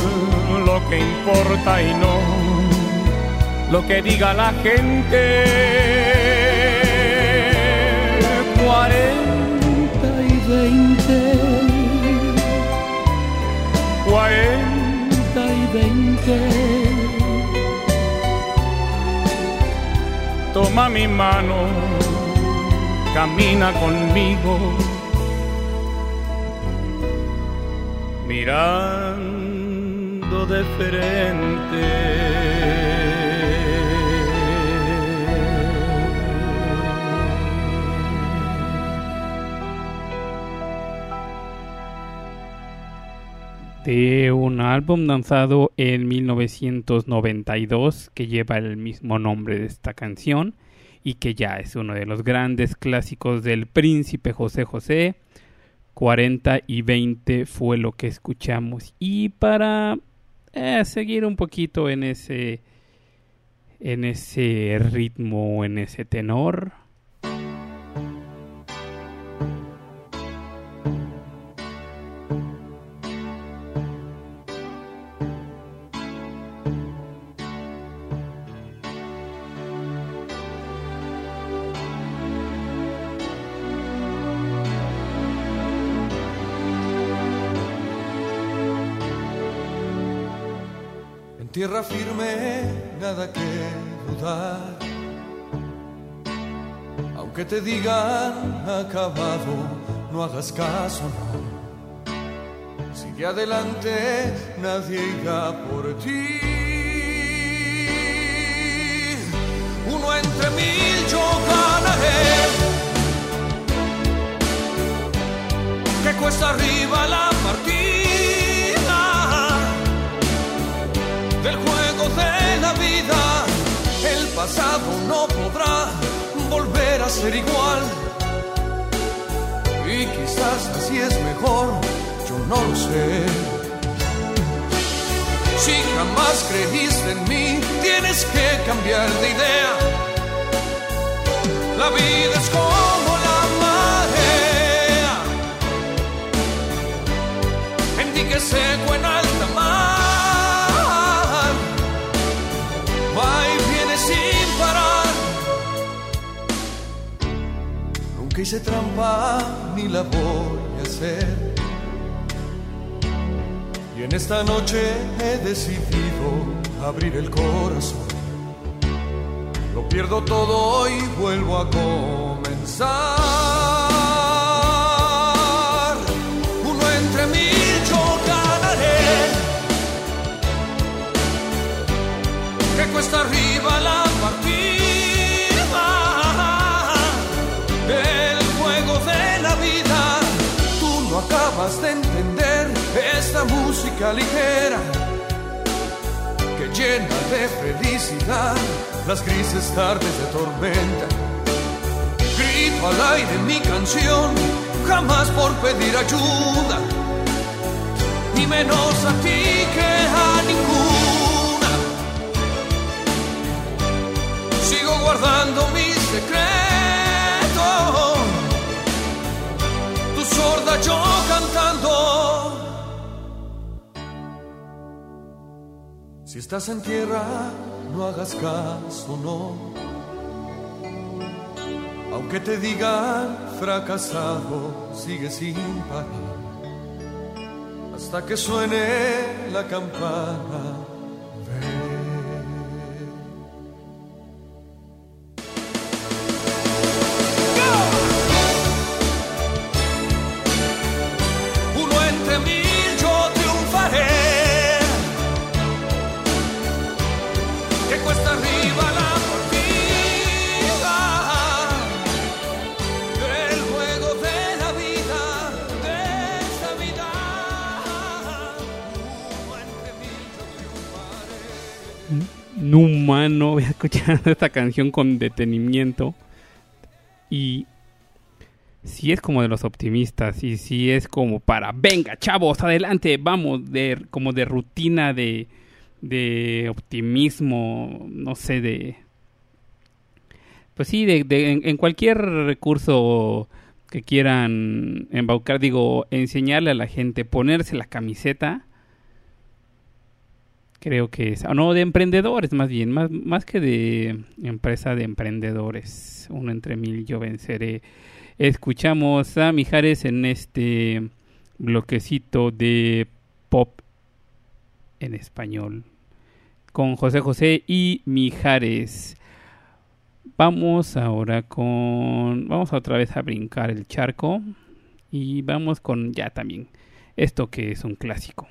que 0.91 0.99
importa 0.99 1.81
y 1.81 1.93
no 1.93 2.15
lo 3.71 3.87
que 3.87 4.01
diga 4.01 4.33
la 4.33 4.51
gente. 4.61 5.23
Cuarenta 8.61 10.09
y 10.33 10.35
veinte. 10.51 11.19
Cuarenta 14.05 15.41
y 15.61 15.63
veinte. 15.77 16.37
Toma 20.53 20.89
mi 20.89 21.07
mano, 21.07 21.55
camina 23.13 23.71
conmigo. 23.79 24.53
Mira 28.27 29.00
de 30.45 30.63
de 43.83 44.31
un 44.31 44.61
álbum 44.61 45.05
lanzado 45.05 45.71
en 45.77 46.07
1992 46.07 48.11
que 48.13 48.27
lleva 48.27 48.57
el 48.57 48.77
mismo 48.77 49.19
nombre 49.19 49.59
de 49.59 49.65
esta 49.65 49.93
canción 49.93 50.55
y 51.03 51.15
que 51.15 51.35
ya 51.35 51.57
es 51.57 51.75
uno 51.75 51.93
de 51.93 52.05
los 52.05 52.23
grandes 52.23 52.75
clásicos 52.75 53.43
del 53.43 53.67
príncipe 53.67 54.33
José 54.33 54.65
José. 54.65 55.15
40 55.93 56.61
y 56.67 56.83
20 56.83 57.45
fue 57.45 57.77
lo 57.77 57.91
que 57.91 58.07
escuchamos 58.07 58.93
y 58.97 59.29
para 59.29 59.97
eh, 60.53 60.83
seguir 60.85 61.25
un 61.25 61.35
poquito 61.35 61.89
en 61.89 62.03
ese 62.03 62.61
en 63.79 64.05
ese 64.05 64.77
ritmo, 64.79 65.65
en 65.65 65.79
ese 65.79 66.05
tenor, 66.05 66.71
tierra 91.61 91.83
firme, 91.83 92.63
nada 92.99 93.31
que 93.31 93.49
dudar. 94.07 94.79
Aunque 97.15 97.45
te 97.45 97.61
digan 97.61 98.33
acabado, 98.67 99.53
no 100.11 100.23
hagas 100.23 100.51
caso, 100.51 101.03
no. 101.03 102.95
Sigue 102.95 103.27
adelante, 103.27 103.93
nadie 104.59 105.01
irá 105.21 105.51
por 105.67 105.83
ti. 105.99 106.39
Uno 109.95 110.15
entre 110.15 110.49
mil 110.61 110.97
yo 111.11 111.25
ganaré. 111.51 112.21
Que 116.03 116.11
cuesta 116.19 116.49
arriba 116.49 117.07
la 117.07 117.29
partida 117.43 117.90
pasado 124.41 124.87
no 125.07 125.27
podrá 125.27 125.75
volver 126.49 126.99
a 127.03 127.09
ser 127.09 127.33
igual. 127.35 127.81
Y 129.95 129.99
quizás 130.15 130.61
así 130.77 130.97
es 130.97 131.15
mejor, 131.29 131.67
yo 132.27 132.35
no 132.49 132.57
lo 132.67 132.75
sé. 132.87 133.07
Si 135.63 135.75
jamás 135.95 136.35
creíste 136.49 137.11
en 137.17 137.21
mí, 137.31 137.47
tienes 137.83 138.19
que 138.33 138.47
cambiar 138.69 139.07
de 139.21 139.27
idea. 139.35 139.73
La 141.81 141.89
vida 141.99 142.35
es 142.43 142.49
como 142.57 143.11
la 143.27 143.39
marea, 143.63 145.13
en 148.01 148.07
ti 148.13 148.23
que 148.31 148.39
seco 148.39 148.89
en 148.95 149.05
Hice 158.41 158.59
trampa 158.59 159.37
ni 159.75 159.87
la 159.87 160.01
voy 160.01 160.57
a 160.79 160.81
hacer. 160.81 161.27
Y 163.95 164.01
en 164.01 164.15
esta 164.15 164.43
noche 164.43 164.81
he 165.19 165.37
decidido 165.45 166.27
abrir 166.83 167.17
el 167.17 167.29
corazón. 167.29 168.07
Lo 169.75 169.87
pierdo 169.87 170.23
todo 170.23 170.89
y 170.89 170.99
vuelvo 171.21 171.55
a 171.59 171.69
comenzar. 171.69 172.89
Uno 176.65 176.89
entre 176.99 177.27
mil 177.27 177.83
yo 177.91 178.19
ganaré. 178.25 179.01
Que 182.75 182.85
cuesta 182.91 183.19
arriba 183.19 183.79
la 183.81 184.03
partida 184.19 184.90
acabas 191.61 191.81
de 191.81 191.91
entender 191.91 192.71
esta 193.17 193.43
música 193.45 194.13
ligera 194.13 194.79
que 196.57 196.67
llena 196.73 197.07
de 197.29 197.47
felicidad 197.61 198.55
las 199.07 199.23
grises 199.23 199.73
tardes 199.75 200.17
de 200.19 200.25
tormenta. 200.37 201.05
Grito 202.37 202.87
al 202.87 203.13
aire 203.13 203.37
mi 203.45 203.59
canción, 203.59 204.33
jamás 204.87 205.29
por 205.31 205.51
pedir 205.55 205.95
ayuda, 205.95 206.79
ni 208.35 208.47
menos 208.47 209.05
a 209.05 209.13
ti 209.21 209.41
que 209.75 209.91
a 210.25 210.41
ninguna. 210.47 211.71
Sigo 214.67 214.97
guardando 215.03 215.67
mi 215.69 215.93
secreto, 215.93 216.60
yo 220.81 221.03
cantando. 221.27 221.91
Si 226.25 226.39
estás 226.39 226.69
en 226.69 226.81
tierra, 226.81 227.23
no 227.93 228.05
hagas 228.05 228.35
caso, 228.35 229.17
no. 229.21 229.71
Aunque 232.13 232.39
te 232.39 232.57
digan 232.57 233.37
fracasado, 233.59 234.91
sigue 234.93 235.29
sin 235.29 235.55
parar. 235.89 236.41
Hasta 237.95 238.25
que 238.25 238.35
suene 238.35 239.51
la 239.51 239.67
campana. 239.67 240.90
Escuchar 273.83 274.21
esta 274.25 274.49
canción 274.49 274.91
con 274.91 275.17
detenimiento. 275.17 276.13
Y 277.31 277.65
si 278.83 279.11
es 279.11 279.21
como 279.21 279.41
de 279.41 279.47
los 279.47 279.63
optimistas 279.63 280.43
y 280.43 280.57
si 280.57 280.91
es 280.91 281.07
como 281.07 281.39
para, 281.39 281.71
venga 281.73 282.17
chavos, 282.17 282.61
adelante, 282.61 283.17
vamos, 283.17 283.71
de, 283.71 284.05
como 284.11 284.33
de 284.33 284.45
rutina 284.45 285.13
de, 285.13 285.47
de 286.01 286.67
optimismo, 286.69 288.05
no 288.09 288.35
sé, 288.35 288.61
de... 288.61 288.97
Pues 290.75 290.87
sí, 290.87 291.05
de, 291.05 291.23
de- 291.23 291.51
en, 291.51 291.61
en 291.67 291.77
cualquier 291.77 292.19
recurso 292.19 293.49
que 293.89 294.01
quieran 294.03 295.07
embaucar, 295.11 295.59
digo, 295.59 296.05
enseñarle 296.11 296.71
a 296.71 296.75
la 296.75 296.87
gente, 296.87 297.25
ponerse 297.25 297.75
la 297.75 297.85
camiseta, 297.85 298.65
creo 300.81 301.09
que 301.09 301.33
es, 301.33 301.45
ah, 301.45 301.53
no, 301.53 301.73
de 301.73 301.81
emprendedores 301.81 302.51
más 302.53 302.67
bien, 302.67 302.91
más, 302.91 303.09
más 303.11 303.45
que 303.45 303.59
de 303.59 304.23
empresa 304.43 304.95
de 304.95 305.03
emprendedores, 305.03 306.27
uno 306.31 306.51
entre 306.51 306.75
mil 306.75 307.05
yo 307.05 307.19
venceré. 307.19 307.83
Escuchamos 308.39 309.37
a 309.37 309.51
Mijares 309.51 310.03
en 310.05 310.25
este 310.25 311.09
bloquecito 311.59 312.49
de 312.49 313.07
pop 313.49 313.81
en 314.99 315.13
español 315.13 315.83
con 316.71 316.95
José 316.95 317.19
José 317.19 317.63
y 317.67 318.01
Mijares. 318.05 319.17
Vamos 320.37 320.97
ahora 320.97 321.43
con... 321.43 322.47
Vamos 322.47 322.73
otra 322.73 322.97
vez 322.97 323.15
a 323.15 323.21
brincar 323.21 323.69
el 323.69 323.85
charco 323.85 324.41
y 325.11 325.43
vamos 325.43 325.79
con 325.79 326.13
ya 326.13 326.31
también 326.31 326.67
esto 327.17 327.51
que 327.51 327.71
es 327.71 327.83
un 327.83 327.95
clásico. 327.95 328.47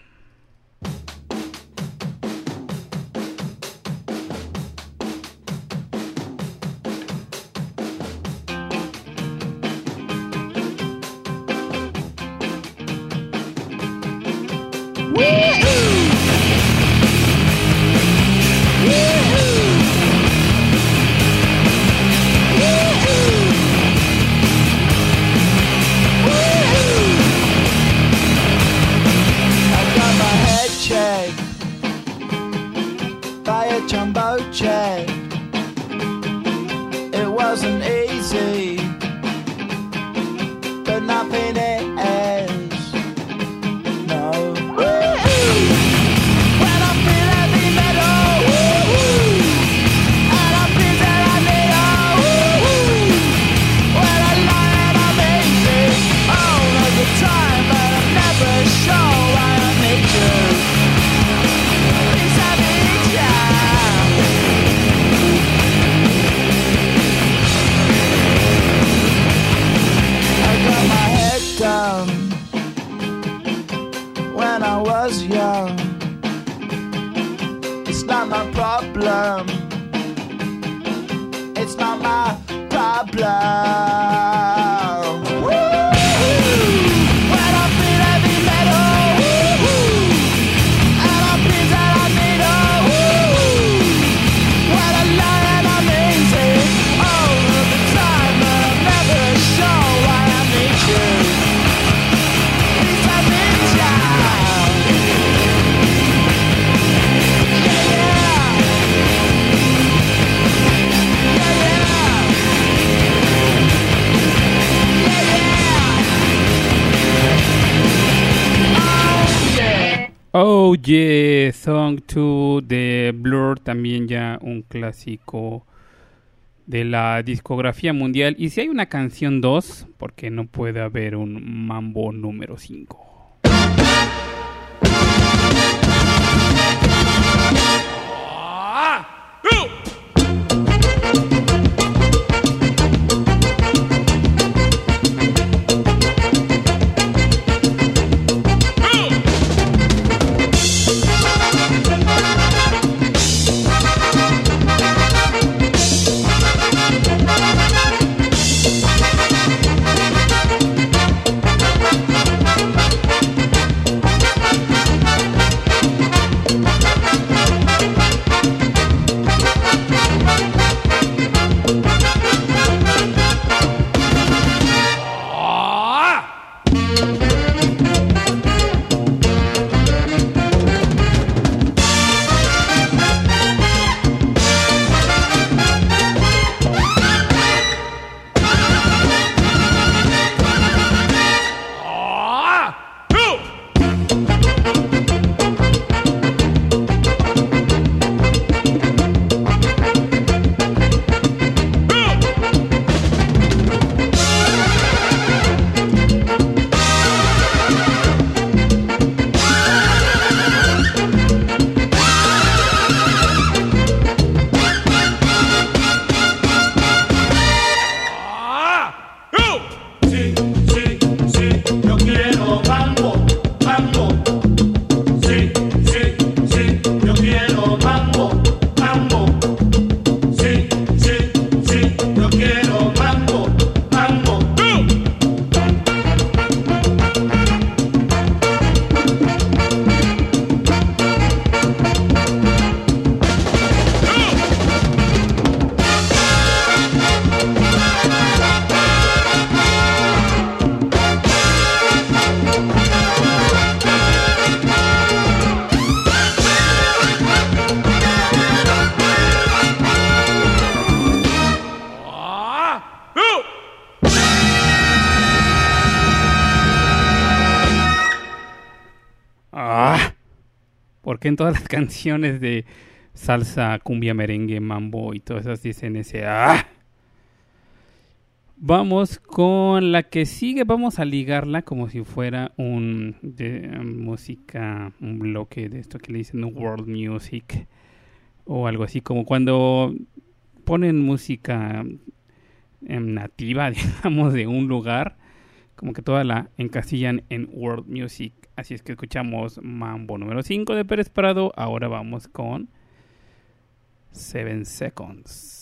clásico 124.71 125.66
de 126.64 126.85
la 126.85 127.23
discografía 127.23 127.93
mundial. 127.93 128.37
Y 128.39 128.51
si 128.51 128.62
hay 128.62 128.68
una 128.68 128.87
canción 128.87 129.41
2, 129.41 129.89
porque 129.99 130.31
no 130.31 130.47
puede 130.47 130.81
haber 130.81 131.16
un 131.16 131.66
mambo 131.66 132.12
número 132.12 132.57
5. 132.57 133.11
todas 271.41 271.55
las 271.55 271.68
canciones 271.68 272.38
de 272.38 272.66
salsa, 273.14 273.78
cumbia, 273.78 274.12
merengue, 274.12 274.61
mambo 274.61 275.14
y 275.14 275.20
todas 275.20 275.47
esas 275.47 275.62
dicen 275.62 275.97
ese... 275.97 276.26
¡Ah! 276.26 276.66
Vamos 278.59 279.18
con 279.18 279.91
la 279.91 280.03
que 280.03 280.26
sigue, 280.26 280.64
vamos 280.64 280.99
a 280.99 281.07
ligarla 281.07 281.62
como 281.62 281.88
si 281.88 282.05
fuera 282.05 282.53
un 282.59 283.16
música, 283.97 284.93
un 285.01 285.18
bloque 285.18 285.70
de 285.70 285.80
esto 285.80 285.99
que 285.99 286.12
le 286.12 286.18
dicen 286.18 286.45
world 286.45 286.86
music 286.86 287.66
o 288.45 288.66
algo 288.66 288.84
así 288.84 289.01
como 289.01 289.24
cuando 289.24 289.95
ponen 290.66 291.01
música 291.01 291.86
em, 292.86 293.14
nativa, 293.14 293.70
digamos, 294.03 294.34
de 294.34 294.47
un 294.47 294.68
lugar 294.68 295.16
como 295.81 295.95
que 295.95 296.03
toda 296.03 296.24
la 296.24 296.51
encasillan 296.59 297.22
en 297.31 297.49
World 297.55 297.87
Music. 297.89 298.35
Así 298.55 298.74
es 298.74 298.83
que 298.83 298.93
escuchamos 298.93 299.59
Mambo 299.62 300.18
número 300.18 300.43
5 300.43 300.74
de 300.74 300.85
Pérez 300.85 301.09
Prado. 301.09 301.53
Ahora 301.57 301.89
vamos 301.89 302.28
con 302.28 302.68
7 304.11 304.66
Seconds. 304.66 305.59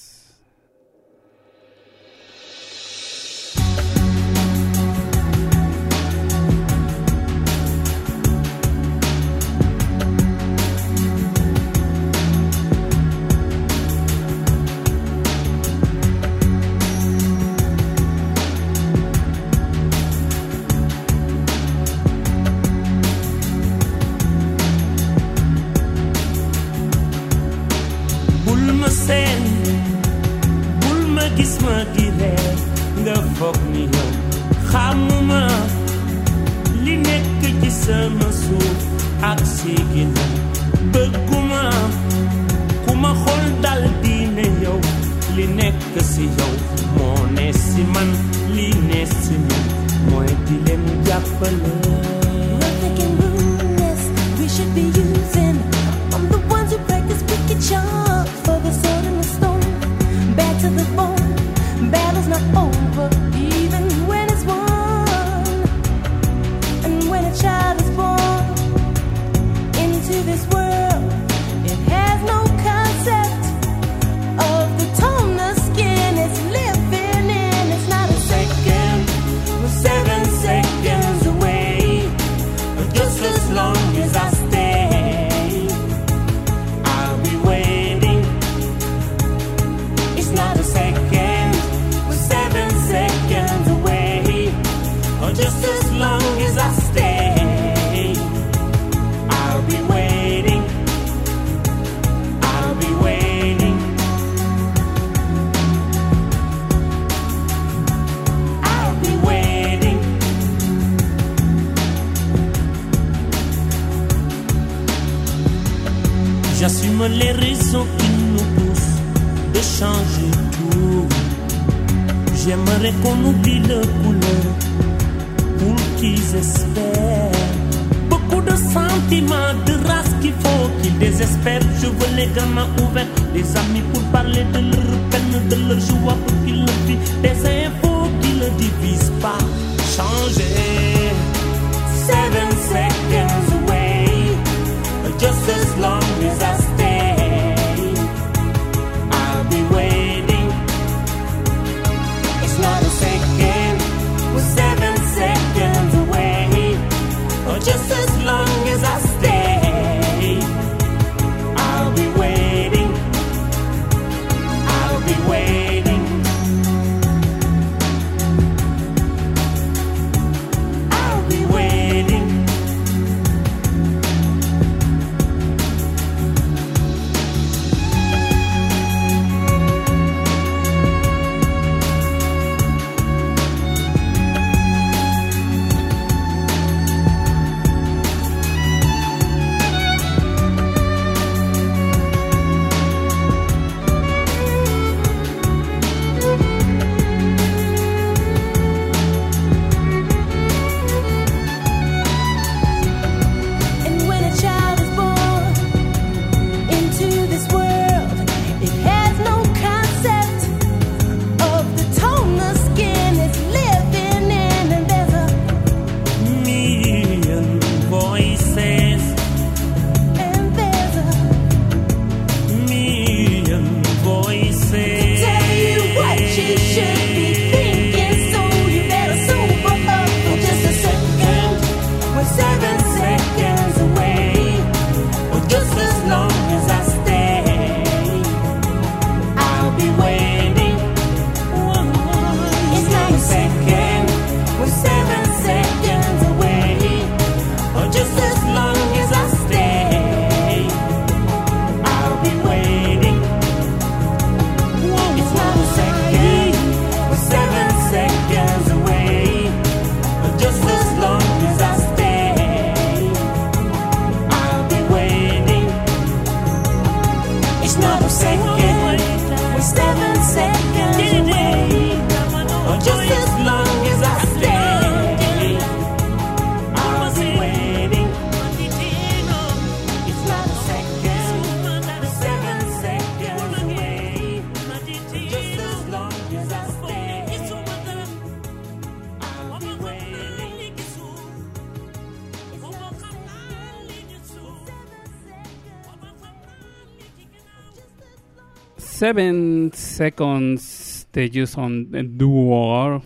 Seven 298.99 299.71
Seconds 299.75 301.07
de 301.13 301.31
Jason 301.33 301.89
Duor 302.19 303.01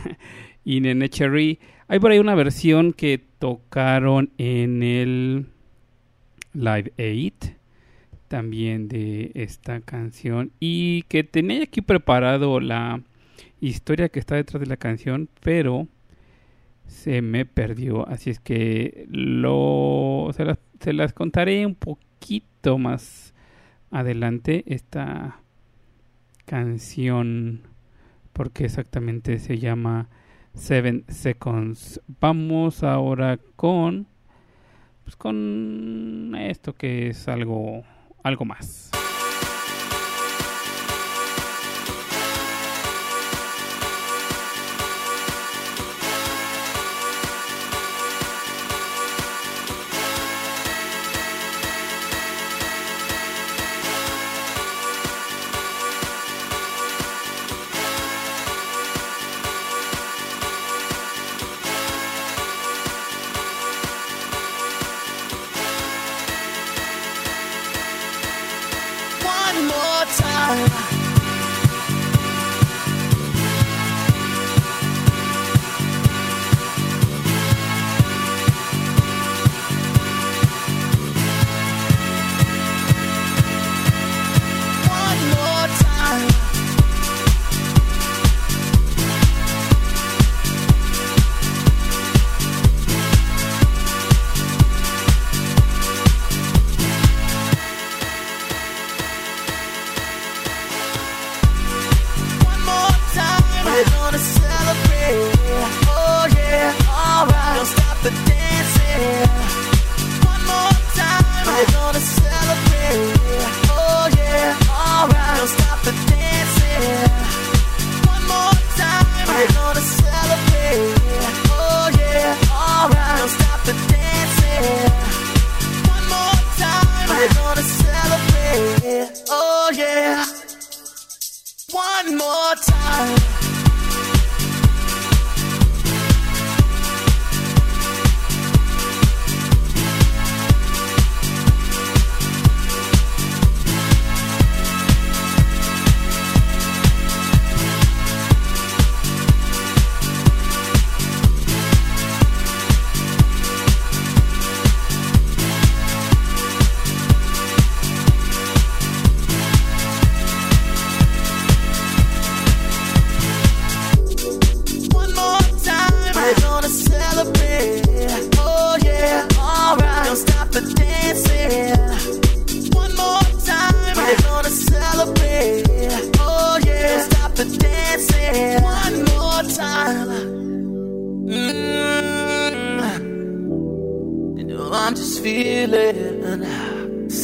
y 0.64 0.80
Nene 0.80 1.10
Cherry. 1.10 1.58
Hay 1.88 1.98
por 1.98 2.10
ahí 2.10 2.18
una 2.18 2.34
versión 2.34 2.94
que 2.94 3.22
tocaron 3.38 4.30
en 4.38 4.82
el 4.82 5.46
Live 6.54 6.90
8 6.98 7.52
también 8.28 8.88
de 8.88 9.32
esta 9.34 9.82
canción 9.82 10.52
y 10.58 11.02
que 11.02 11.22
tenía 11.22 11.64
aquí 11.64 11.82
preparado 11.82 12.58
la 12.58 13.02
historia 13.60 14.08
que 14.08 14.20
está 14.20 14.36
detrás 14.36 14.62
de 14.62 14.66
la 14.68 14.78
canción, 14.78 15.28
pero 15.42 15.86
se 16.86 17.20
me 17.20 17.44
perdió, 17.44 18.08
así 18.08 18.30
es 18.30 18.40
que 18.40 19.06
lo 19.10 20.30
se 20.34 20.46
las, 20.46 20.56
se 20.80 20.94
las 20.94 21.12
contaré 21.12 21.66
un 21.66 21.74
poquito 21.74 22.78
más 22.78 23.25
adelante 23.98 24.62
esta 24.66 25.40
canción 26.44 27.62
porque 28.32 28.66
exactamente 28.66 29.38
se 29.38 29.58
llama 29.58 30.08
Seven 30.52 31.04
Seconds. 31.08 32.02
Vamos 32.20 32.82
ahora 32.82 33.38
con 33.56 34.06
pues 35.04 35.16
con 35.16 36.34
esto 36.38 36.74
que 36.74 37.08
es 37.08 37.26
algo 37.28 37.84
algo 38.22 38.44
más. 38.44 38.90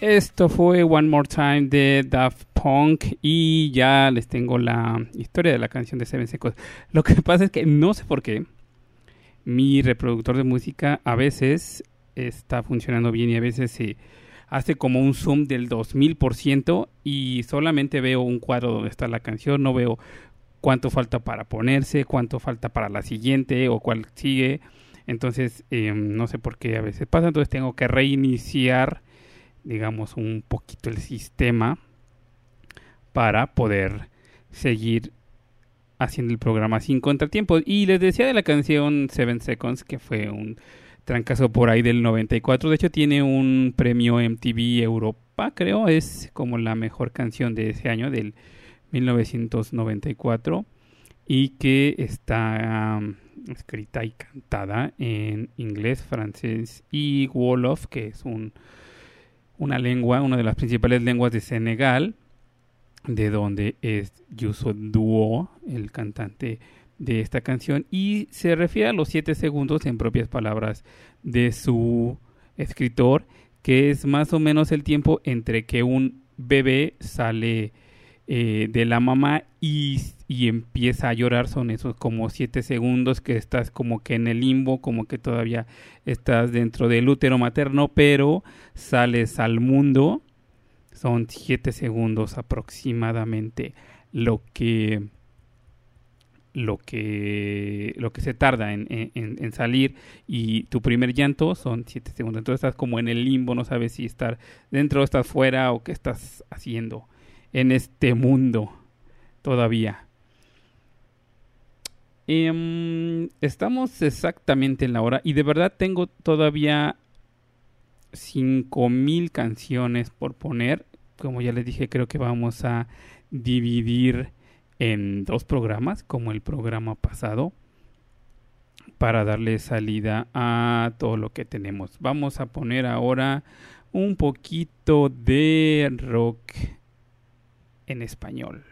Esto 0.00 0.50
fue 0.50 0.82
One 0.82 1.08
More 1.08 1.26
Time 1.26 1.68
de 1.68 2.04
Daft 2.06 2.44
Punk 2.52 3.16
y 3.22 3.70
ya 3.70 4.10
les 4.10 4.28
tengo 4.28 4.58
la 4.58 5.06
historia 5.14 5.52
de 5.52 5.58
la 5.58 5.68
canción 5.68 5.98
de 5.98 6.04
Seven 6.04 6.28
Seconds. 6.28 6.54
Lo 6.92 7.02
que 7.02 7.14
pasa 7.22 7.44
es 7.44 7.50
que 7.50 7.64
no 7.64 7.94
sé 7.94 8.04
por 8.04 8.20
qué 8.20 8.44
mi 9.46 9.80
reproductor 9.80 10.36
de 10.36 10.44
música 10.44 11.00
a 11.04 11.14
veces 11.14 11.82
está 12.14 12.62
funcionando 12.62 13.10
bien 13.10 13.30
y 13.30 13.36
a 13.36 13.40
veces 13.40 13.70
se 13.70 13.96
hace 14.48 14.74
como 14.74 15.00
un 15.00 15.14
zoom 15.14 15.44
del 15.44 15.70
2000% 15.70 16.88
y 17.02 17.44
solamente 17.44 18.02
veo 18.02 18.20
un 18.20 18.38
cuadro 18.38 18.72
donde 18.72 18.90
está 18.90 19.08
la 19.08 19.20
canción, 19.20 19.62
no 19.62 19.72
veo 19.72 19.98
cuánto 20.60 20.90
falta 20.90 21.20
para 21.20 21.44
ponerse, 21.44 22.04
cuánto 22.04 22.38
falta 22.38 22.68
para 22.68 22.90
la 22.90 23.00
siguiente 23.00 23.70
o 23.70 23.80
cuál 23.80 24.06
sigue. 24.14 24.60
Entonces, 25.06 25.64
eh, 25.70 25.92
no 25.94 26.26
sé 26.26 26.38
por 26.38 26.58
qué 26.58 26.76
a 26.76 26.82
veces 26.82 27.06
pasa, 27.06 27.28
entonces 27.28 27.48
tengo 27.48 27.74
que 27.74 27.88
reiniciar 27.88 29.00
digamos, 29.66 30.16
un 30.16 30.44
poquito 30.46 30.88
el 30.88 30.98
sistema 30.98 31.78
para 33.12 33.54
poder 33.54 34.08
seguir 34.50 35.12
haciendo 35.98 36.32
el 36.32 36.38
programa 36.38 36.80
sin 36.80 37.00
contratiempos. 37.00 37.62
Y 37.66 37.86
les 37.86 38.00
decía 38.00 38.26
de 38.26 38.34
la 38.34 38.42
canción 38.42 39.08
Seven 39.10 39.40
Seconds, 39.40 39.84
que 39.84 39.98
fue 39.98 40.30
un 40.30 40.58
trancazo 41.04 41.50
por 41.50 41.68
ahí 41.68 41.82
del 41.82 42.02
94. 42.02 42.70
De 42.70 42.76
hecho, 42.76 42.90
tiene 42.90 43.22
un 43.22 43.74
premio 43.76 44.18
MTV 44.18 44.82
Europa, 44.82 45.52
creo. 45.54 45.88
Es 45.88 46.30
como 46.32 46.58
la 46.58 46.74
mejor 46.74 47.12
canción 47.12 47.54
de 47.54 47.70
ese 47.70 47.88
año, 47.88 48.10
del 48.10 48.34
1994. 48.92 50.64
Y 51.28 51.50
que 51.50 51.96
está 51.98 53.00
um, 53.00 53.14
escrita 53.50 54.04
y 54.04 54.12
cantada 54.12 54.94
en 54.98 55.50
inglés, 55.56 56.04
francés 56.04 56.84
y 56.92 57.28
Wolof, 57.32 57.86
que 57.86 58.06
es 58.06 58.24
un 58.24 58.52
una 59.58 59.78
lengua, 59.78 60.22
una 60.22 60.36
de 60.36 60.42
las 60.42 60.54
principales 60.54 61.02
lenguas 61.02 61.32
de 61.32 61.40
Senegal, 61.40 62.14
de 63.06 63.30
donde 63.30 63.76
es 63.82 64.12
Youssou 64.34 64.74
Duo, 64.74 65.50
el 65.66 65.92
cantante 65.92 66.58
de 66.98 67.20
esta 67.20 67.40
canción, 67.40 67.86
y 67.90 68.28
se 68.30 68.54
refiere 68.54 68.88
a 68.88 68.92
los 68.92 69.08
siete 69.08 69.34
segundos 69.34 69.86
en 69.86 69.98
propias 69.98 70.28
palabras 70.28 70.84
de 71.22 71.52
su 71.52 72.18
escritor, 72.56 73.26
que 73.62 73.90
es 73.90 74.06
más 74.06 74.32
o 74.32 74.38
menos 74.38 74.72
el 74.72 74.82
tiempo 74.82 75.20
entre 75.24 75.66
que 75.66 75.82
un 75.82 76.22
bebé 76.36 76.94
sale 77.00 77.72
eh, 78.26 78.68
de 78.70 78.84
la 78.84 79.00
mamá 79.00 79.44
y, 79.60 80.00
y 80.28 80.48
empieza 80.48 81.08
a 81.08 81.12
llorar 81.14 81.48
son 81.48 81.70
esos 81.70 81.94
como 81.96 82.28
siete 82.30 82.62
segundos 82.62 83.20
que 83.20 83.36
estás 83.36 83.70
como 83.70 84.00
que 84.02 84.14
en 84.14 84.26
el 84.26 84.40
limbo, 84.40 84.80
como 84.80 85.06
que 85.06 85.18
todavía 85.18 85.66
estás 86.04 86.52
dentro 86.52 86.88
del 86.88 87.08
útero 87.08 87.38
materno, 87.38 87.88
pero 87.88 88.42
sales 88.74 89.38
al 89.38 89.60
mundo. 89.60 90.22
Son 90.92 91.26
siete 91.28 91.72
segundos 91.72 92.38
aproximadamente 92.38 93.74
lo 94.12 94.42
que 94.54 95.02
lo 96.54 96.78
que 96.78 97.94
lo 97.98 98.12
que 98.12 98.22
se 98.22 98.32
tarda 98.32 98.72
en, 98.72 98.86
en- 98.90 99.52
salir 99.52 99.94
y 100.26 100.64
tu 100.64 100.80
primer 100.80 101.12
llanto 101.12 101.54
son 101.54 101.84
siete 101.86 102.12
segundos 102.12 102.40
entonces 102.40 102.58
estás 102.64 102.74
como 102.74 102.98
en 102.98 103.08
el 103.08 103.24
limbo 103.24 103.54
no 103.54 103.64
sabes 103.64 103.92
si 103.92 104.06
estar 104.06 104.38
dentro 104.70 105.02
estás 105.02 105.26
fuera 105.26 105.70
o 105.72 105.82
qué 105.82 105.92
estás 105.92 106.44
haciendo 106.50 107.08
en 107.52 107.72
este 107.72 108.14
mundo 108.14 108.72
todavía 109.42 110.05
Em, 112.28 113.28
estamos 113.40 114.02
exactamente 114.02 114.84
en 114.84 114.92
la 114.92 115.02
hora 115.02 115.20
y 115.22 115.32
de 115.34 115.44
verdad 115.44 115.72
tengo 115.76 116.08
todavía 116.08 116.96
5000 118.12 119.30
canciones 119.30 120.10
por 120.10 120.34
poner. 120.34 120.86
Como 121.18 121.40
ya 121.40 121.52
les 121.52 121.64
dije, 121.64 121.88
creo 121.88 122.08
que 122.08 122.18
vamos 122.18 122.64
a 122.64 122.88
dividir 123.30 124.30
en 124.78 125.24
dos 125.24 125.44
programas, 125.44 126.02
como 126.02 126.32
el 126.32 126.40
programa 126.40 126.94
pasado, 126.96 127.52
para 128.98 129.24
darle 129.24 129.58
salida 129.58 130.28
a 130.34 130.92
todo 130.98 131.16
lo 131.16 131.30
que 131.30 131.44
tenemos. 131.44 131.96
Vamos 132.00 132.40
a 132.40 132.46
poner 132.46 132.86
ahora 132.86 133.44
un 133.92 134.16
poquito 134.16 135.08
de 135.08 135.90
rock 135.96 136.52
en 137.86 138.02
español. 138.02 138.64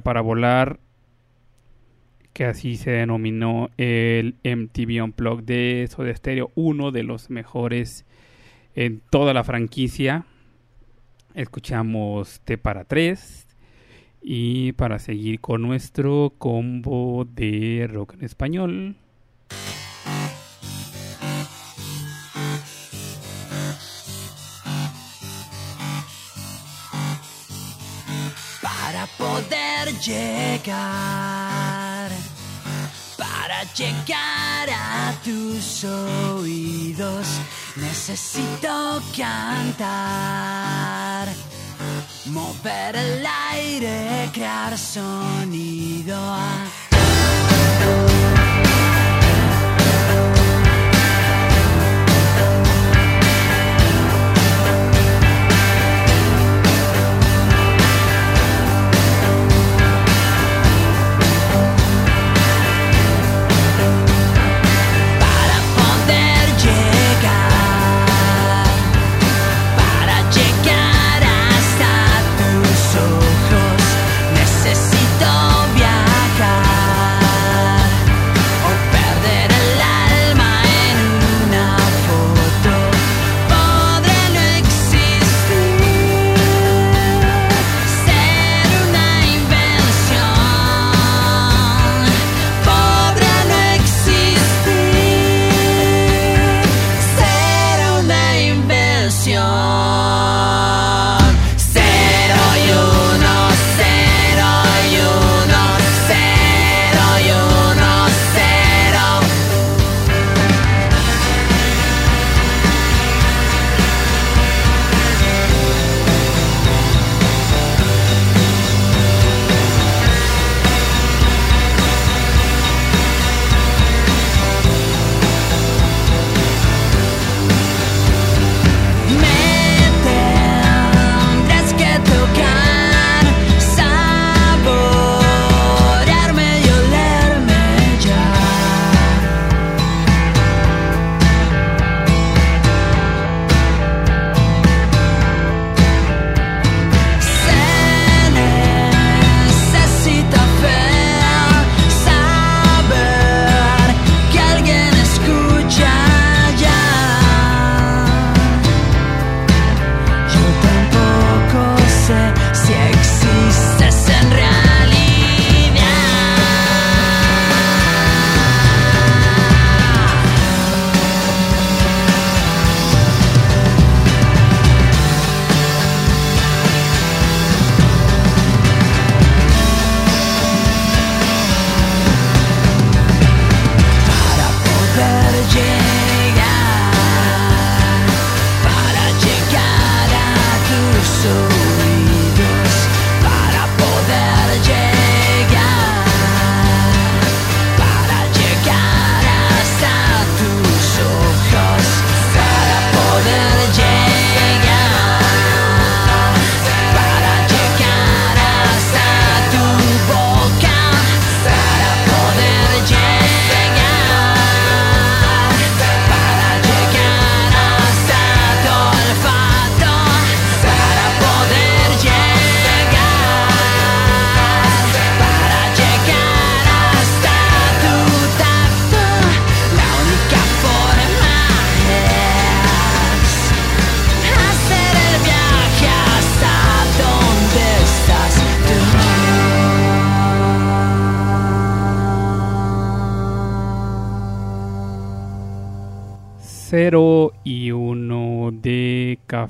Para 0.00 0.20
volar, 0.20 0.80
que 2.32 2.44
así 2.44 2.76
se 2.76 2.90
denominó 2.90 3.70
el 3.76 4.36
MTV 4.44 5.04
Unplugged 5.04 5.44
de 5.44 5.88
Soda 5.90 6.14
Stereo, 6.14 6.50
uno 6.54 6.90
de 6.90 7.02
los 7.02 7.30
mejores 7.30 8.04
en 8.74 9.02
toda 9.10 9.34
la 9.34 9.44
franquicia. 9.44 10.24
Escuchamos 11.34 12.40
T 12.44 12.58
para 12.58 12.84
3 12.84 13.46
y 14.22 14.72
para 14.72 14.98
seguir 14.98 15.40
con 15.40 15.62
nuestro 15.62 16.32
combo 16.38 17.24
de 17.24 17.88
rock 17.90 18.14
en 18.14 18.24
español. 18.24 18.96
Llegar, 30.02 31.00
para 33.16 33.62
llegar 33.74 34.68
a 34.70 35.14
tus 35.22 35.84
oídos, 35.84 37.26
necesito 37.76 39.00
cantar, 39.16 39.68
mover 42.26 42.96
el 42.96 43.24
aire, 43.52 44.28
crear 44.32 44.76
sonido. 44.76 46.18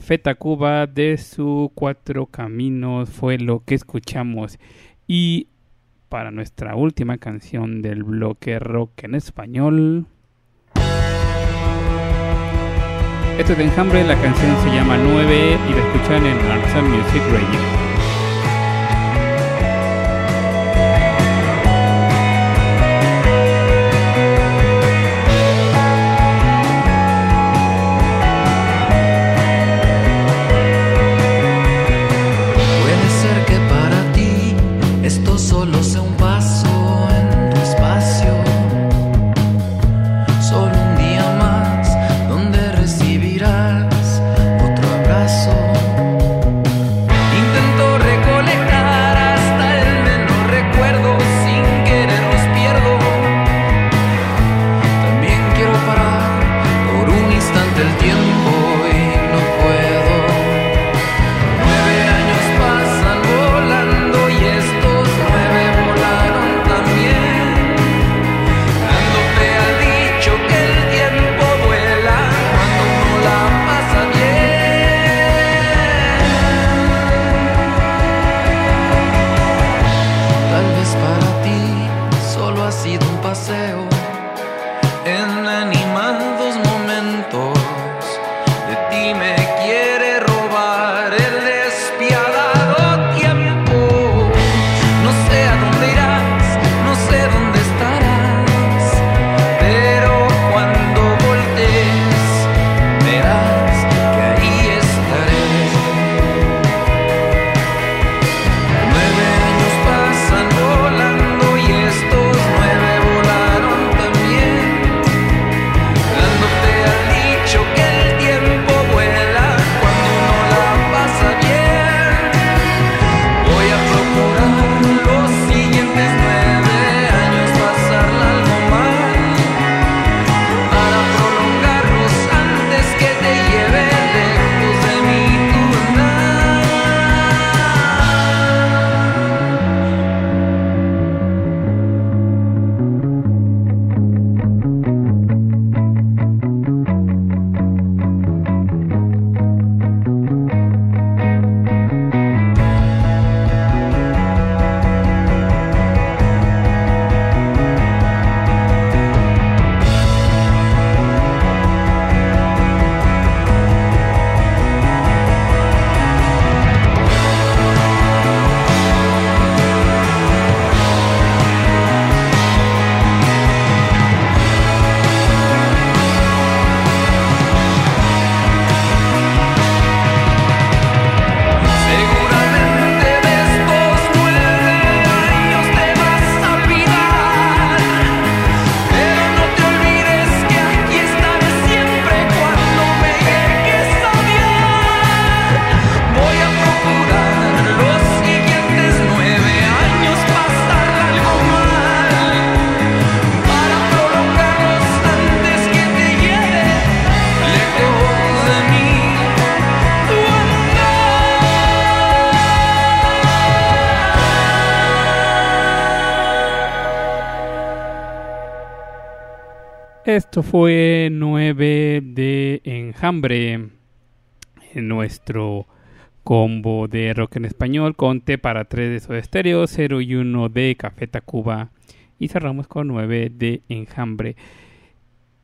Café 0.03 0.19
Tacuba 0.19 0.89
de 0.89 1.17
su 1.17 1.71
Cuatro 1.77 2.27
Caminos 2.27 3.09
fue 3.09 3.39
lo 3.39 3.63
que 3.65 3.77
escuchamos. 3.77 4.59
Y 5.07 5.47
para 6.09 6.33
nuestra 6.33 6.75
última 6.75 7.19
canción 7.19 7.83
del 7.83 8.03
bloque 8.03 8.59
rock 8.59 9.05
en 9.05 9.15
español. 9.15 10.07
Esto 13.39 13.53
es 13.53 13.59
de 13.59 13.63
Enjambre, 13.63 14.03
la 14.03 14.21
canción 14.21 14.57
se 14.65 14.75
llama 14.75 14.99
9 14.99 15.59
y 15.71 15.73
la 15.73 15.79
escuchan 15.79 16.27
en 16.27 16.37
Arts 16.51 16.75
Music 16.83 17.23
Radio. 17.31 17.92
Esto 220.17 220.43
fue 220.43 221.09
9 221.11 222.03
de 222.05 222.61
Enjambre, 222.65 223.71
en 224.75 224.89
nuestro 224.89 225.67
combo 226.23 226.87
de 226.87 227.15
rock 227.15 227.37
en 227.37 227.47
español 227.47 227.97
con 227.97 228.21
T 228.21 228.37
para 228.37 228.67
3 228.67 228.91
de 228.91 229.01
Soda 229.01 229.23
Stereo, 229.23 229.67
0 229.67 230.03
y 230.03 230.15
1 230.17 230.51
de 230.51 230.77
Café 230.77 231.07
Tacuba. 231.07 231.71
Y 232.19 232.29
cerramos 232.29 232.67
con 232.67 232.89
9 232.89 233.33
de 233.35 233.63
Enjambre. 233.71 234.37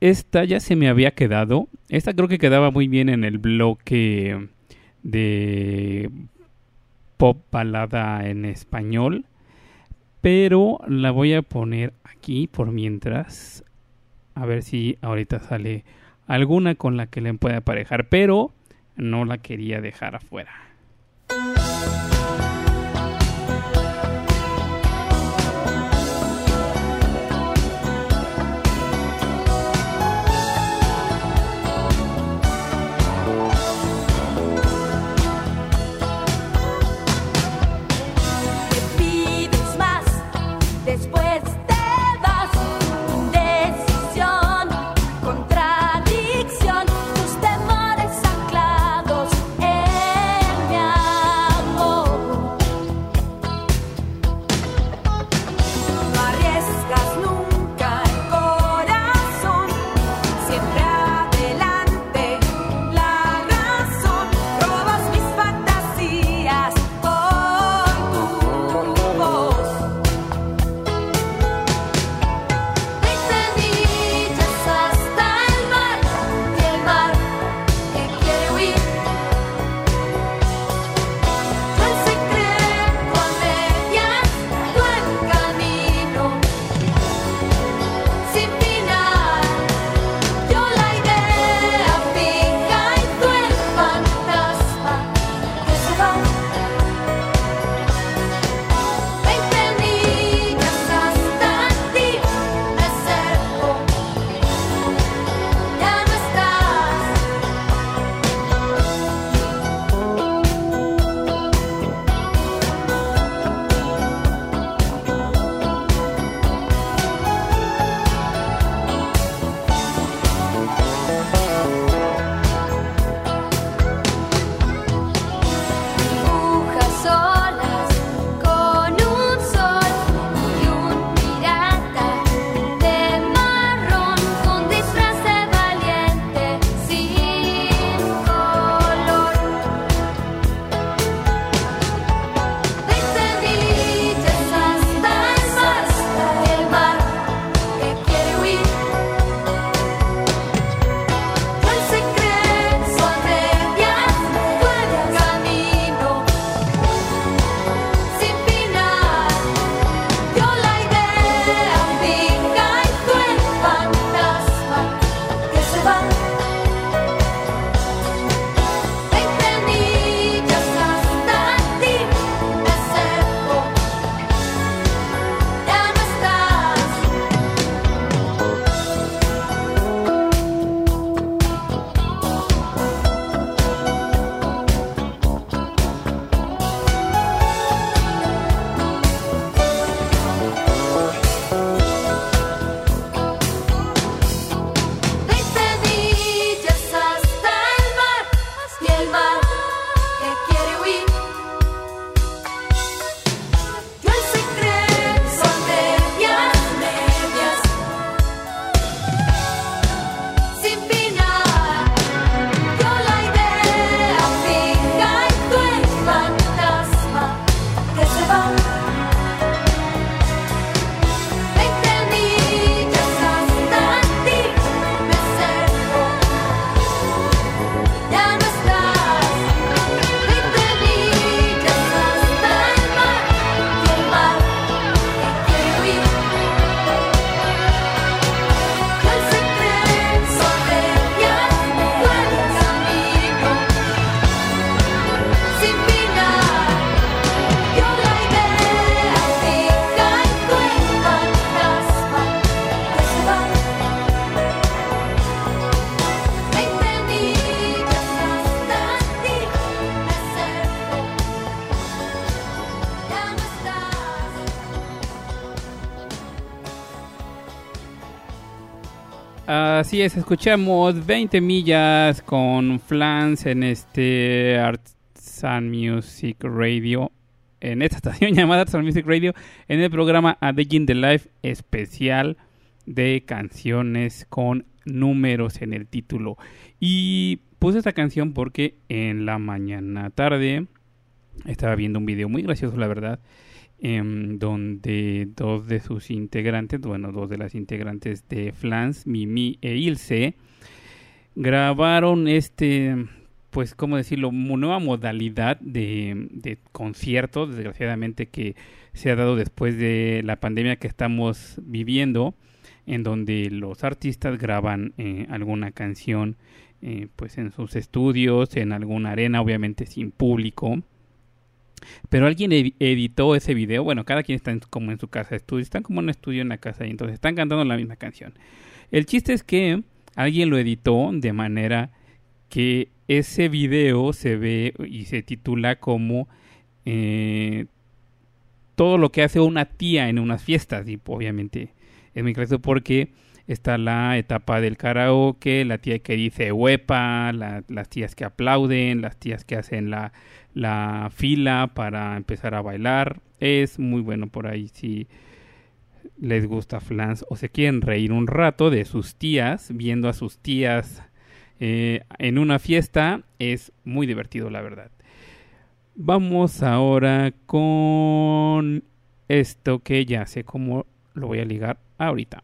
Esta 0.00 0.44
ya 0.44 0.60
se 0.60 0.76
me 0.76 0.90
había 0.90 1.12
quedado, 1.12 1.68
esta 1.88 2.12
creo 2.12 2.28
que 2.28 2.36
quedaba 2.36 2.70
muy 2.70 2.88
bien 2.88 3.08
en 3.08 3.24
el 3.24 3.38
bloque 3.38 4.48
de 5.02 6.10
pop 7.16 7.38
balada 7.50 8.28
en 8.28 8.44
español, 8.44 9.24
pero 10.20 10.78
la 10.86 11.10
voy 11.10 11.32
a 11.32 11.40
poner 11.40 11.94
aquí 12.04 12.48
por 12.48 12.70
mientras 12.70 13.64
a 14.40 14.46
ver 14.46 14.62
si 14.62 14.98
ahorita 15.02 15.40
sale 15.40 15.84
alguna 16.28 16.76
con 16.76 16.96
la 16.96 17.06
que 17.06 17.20
le 17.20 17.34
pueda 17.34 17.58
aparejar, 17.58 18.08
pero 18.08 18.52
no 18.96 19.24
la 19.24 19.38
quería 19.38 19.80
dejar 19.80 20.14
afuera. 20.14 20.52
Así 269.88 270.02
es, 270.02 270.18
escuchamos 270.18 271.06
20 271.06 271.40
millas 271.40 272.20
con 272.20 272.78
Flans 272.78 273.46
en 273.46 273.62
este 273.62 274.58
Arts 274.58 274.94
and 275.42 275.74
Music 275.74 276.36
Radio, 276.42 277.10
en 277.62 277.80
esta 277.80 277.96
estación 277.96 278.34
llamada 278.34 278.60
Arts 278.60 278.74
and 278.74 278.84
Music 278.84 279.06
Radio, 279.06 279.32
en 279.66 279.80
el 279.80 279.90
programa 279.90 280.36
A 280.42 280.52
Day 280.52 280.68
in 280.72 280.84
the 280.84 280.94
Life 280.94 281.30
especial 281.42 282.36
de 282.84 283.24
canciones 283.24 284.26
con 284.28 284.66
números 284.84 285.62
en 285.62 285.72
el 285.72 285.86
título. 285.86 286.36
Y 286.78 287.38
puse 287.58 287.78
esta 287.78 287.94
canción 287.94 288.34
porque 288.34 288.74
en 288.90 289.24
la 289.24 289.38
mañana 289.38 290.10
tarde 290.10 290.66
estaba 291.46 291.74
viendo 291.76 291.98
un 291.98 292.04
video 292.04 292.28
muy 292.28 292.42
gracioso, 292.42 292.76
la 292.76 292.88
verdad, 292.88 293.20
em, 293.80 294.38
donde 294.38 295.28
dos 295.36 295.66
de 295.66 295.80
sus 295.80 296.10
integrantes, 296.10 296.80
bueno, 296.80 297.12
dos 297.12 297.28
de 297.30 297.38
las 297.38 297.54
integrantes 297.54 298.28
de 298.28 298.52
Flans, 298.52 299.06
Mimi 299.06 299.58
e 299.62 299.76
Ilse, 299.76 300.34
grabaron 301.34 302.28
este, 302.28 302.96
pues, 303.50 303.74
¿cómo 303.74 303.96
decirlo?, 303.96 304.32
nueva 304.32 304.78
modalidad 304.78 305.58
de, 305.60 306.28
de 306.30 306.58
concierto, 306.72 307.46
desgraciadamente 307.46 308.26
que 308.26 308.56
se 308.92 309.10
ha 309.10 309.16
dado 309.16 309.36
después 309.36 309.78
de 309.78 310.22
la 310.24 310.36
pandemia 310.36 310.76
que 310.76 310.88
estamos 310.88 311.60
viviendo, 311.62 312.34
en 312.86 313.02
donde 313.04 313.48
los 313.50 313.84
artistas 313.84 314.38
graban 314.38 314.92
eh, 314.98 315.26
alguna 315.30 315.70
canción, 315.70 316.36
eh, 316.82 317.08
pues, 317.14 317.38
en 317.38 317.52
sus 317.52 317.76
estudios, 317.76 318.56
en 318.56 318.72
alguna 318.72 319.12
arena, 319.12 319.40
obviamente 319.40 319.86
sin 319.86 320.10
público. 320.10 320.82
Pero 322.08 322.26
alguien 322.26 322.50
edi- 322.52 322.74
editó 322.78 323.34
ese 323.34 323.54
video. 323.54 323.84
Bueno, 323.84 324.04
cada 324.04 324.22
quien 324.22 324.36
está 324.36 324.56
como 324.70 324.90
en 324.92 324.98
su 324.98 325.08
casa 325.08 325.36
estudio. 325.36 325.62
Están 325.62 325.82
como 325.82 326.00
en 326.00 326.04
un 326.06 326.10
estudio 326.10 326.42
en 326.42 326.48
la 326.48 326.58
casa 326.58 326.86
y 326.86 326.90
entonces 326.90 327.14
están 327.14 327.34
cantando 327.34 327.64
la 327.64 327.76
misma 327.76 327.96
canción. 327.96 328.34
El 328.90 329.06
chiste 329.06 329.32
es 329.32 329.42
que 329.42 329.82
alguien 330.16 330.50
lo 330.50 330.58
editó 330.58 331.10
de 331.12 331.32
manera 331.32 331.90
que 332.48 332.88
ese 333.08 333.48
video 333.48 334.12
se 334.12 334.36
ve 334.36 334.74
y 334.86 335.04
se 335.04 335.22
titula 335.22 335.76
como 335.76 336.28
eh, 336.84 337.66
todo 338.74 338.98
lo 338.98 339.10
que 339.10 339.22
hace 339.22 339.40
una 339.40 339.64
tía 339.66 340.08
en 340.08 340.18
unas 340.18 340.42
fiestas. 340.42 340.88
Y 340.88 340.98
obviamente 341.06 341.72
es 342.14 342.22
muy 342.22 342.32
gracioso 342.32 342.60
porque 342.62 343.10
está 343.46 343.78
la 343.78 344.18
etapa 344.18 344.60
del 344.60 344.76
karaoke, 344.76 345.64
la 345.64 345.78
tía 345.78 345.98
que 346.00 346.16
dice 346.16 346.52
huepa, 346.52 347.32
la- 347.32 347.64
las 347.68 347.88
tías 347.88 348.14
que 348.14 348.24
aplauden, 348.24 349.00
las 349.00 349.16
tías 349.18 349.44
que 349.44 349.56
hacen 349.56 349.90
la, 349.90 350.12
la 350.58 351.08
fila 351.14 351.70
para 351.72 352.16
empezar 352.16 352.54
a 352.54 352.62
bailar. 352.62 353.20
Es 353.38 353.78
muy 353.78 354.02
bueno 354.02 354.26
por 354.26 354.48
ahí 354.48 354.68
si 354.72 355.06
les 356.20 356.46
gusta 356.46 356.80
Flans 356.80 357.24
o 357.28 357.36
se 357.36 357.48
quieren 357.48 357.80
reír 357.80 358.12
un 358.12 358.26
rato 358.26 358.70
de 358.70 358.84
sus 358.84 359.14
tías, 359.14 359.70
viendo 359.72 360.08
a 360.08 360.12
sus 360.12 360.38
tías 360.38 361.02
eh, 361.60 362.02
en 362.18 362.38
una 362.38 362.58
fiesta. 362.58 363.22
Es 363.38 363.72
muy 363.84 364.06
divertido, 364.06 364.50
la 364.50 364.60
verdad. 364.60 364.90
Vamos 365.94 366.62
ahora 366.62 367.32
con 367.46 368.82
esto 369.28 369.78
que 369.80 370.04
ya 370.06 370.26
sé 370.26 370.42
cómo 370.42 370.86
lo 371.14 371.28
voy 371.28 371.38
a 371.38 371.44
ligar 371.44 371.78
ahorita. 371.98 372.42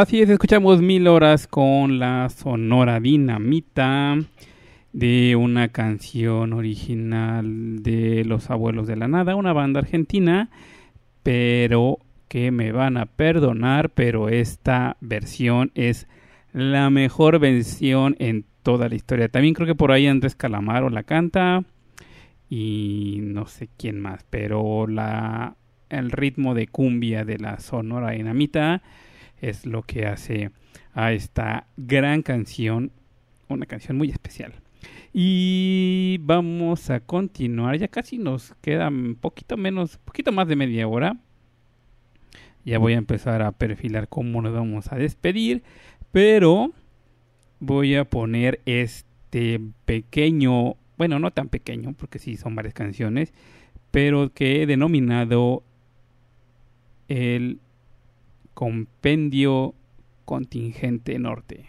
Así 0.00 0.22
es, 0.22 0.30
escuchamos 0.30 0.80
mil 0.80 1.08
horas 1.08 1.48
con 1.48 1.98
la 1.98 2.28
Sonora 2.28 3.00
Dinamita 3.00 4.16
de 4.92 5.34
una 5.34 5.70
canción 5.70 6.52
original 6.52 7.82
de 7.82 8.24
Los 8.24 8.48
Abuelos 8.48 8.86
de 8.86 8.94
la 8.94 9.08
Nada, 9.08 9.34
una 9.34 9.52
banda 9.52 9.80
argentina, 9.80 10.50
pero 11.24 11.98
que 12.28 12.52
me 12.52 12.70
van 12.70 12.96
a 12.96 13.06
perdonar, 13.06 13.90
pero 13.90 14.28
esta 14.28 14.96
versión 15.00 15.72
es 15.74 16.06
la 16.52 16.90
mejor 16.90 17.40
versión 17.40 18.14
en 18.20 18.44
toda 18.62 18.88
la 18.88 18.94
historia. 18.94 19.28
También 19.28 19.54
creo 19.54 19.66
que 19.66 19.74
por 19.74 19.90
ahí 19.90 20.06
Andrés 20.06 20.36
Calamaro 20.36 20.90
la 20.90 21.02
canta 21.02 21.64
y 22.48 23.18
no 23.22 23.46
sé 23.46 23.68
quién 23.76 23.98
más, 23.98 24.24
pero 24.30 24.86
la 24.86 25.56
el 25.90 26.12
ritmo 26.12 26.54
de 26.54 26.68
cumbia 26.68 27.24
de 27.24 27.38
la 27.38 27.58
Sonora 27.58 28.10
Dinamita 28.12 28.80
es 29.40 29.66
lo 29.66 29.82
que 29.82 30.06
hace 30.06 30.50
a 30.94 31.12
esta 31.12 31.66
gran 31.76 32.22
canción, 32.22 32.92
una 33.48 33.66
canción 33.66 33.96
muy 33.96 34.10
especial. 34.10 34.54
Y 35.12 36.18
vamos 36.20 36.90
a 36.90 37.00
continuar, 37.00 37.76
ya 37.78 37.88
casi 37.88 38.18
nos 38.18 38.54
queda 38.60 38.88
un 38.88 39.16
poquito 39.16 39.56
menos, 39.56 39.98
poquito 39.98 40.32
más 40.32 40.48
de 40.48 40.56
media 40.56 40.86
hora. 40.86 41.16
Ya 42.64 42.78
voy 42.78 42.92
a 42.92 42.98
empezar 42.98 43.42
a 43.42 43.52
perfilar 43.52 44.08
cómo 44.08 44.42
nos 44.42 44.52
vamos 44.52 44.92
a 44.92 44.96
despedir, 44.96 45.62
pero 46.12 46.72
voy 47.60 47.94
a 47.94 48.04
poner 48.04 48.60
este 48.66 49.60
pequeño, 49.84 50.76
bueno, 50.96 51.18
no 51.18 51.30
tan 51.30 51.48
pequeño, 51.48 51.94
porque 51.94 52.18
sí 52.18 52.36
son 52.36 52.54
varias 52.54 52.74
canciones, 52.74 53.32
pero 53.90 54.32
que 54.32 54.62
he 54.62 54.66
denominado 54.66 55.62
el 57.08 57.60
Compendio 58.58 59.72
Contingente 60.24 61.16
Norte. 61.16 61.64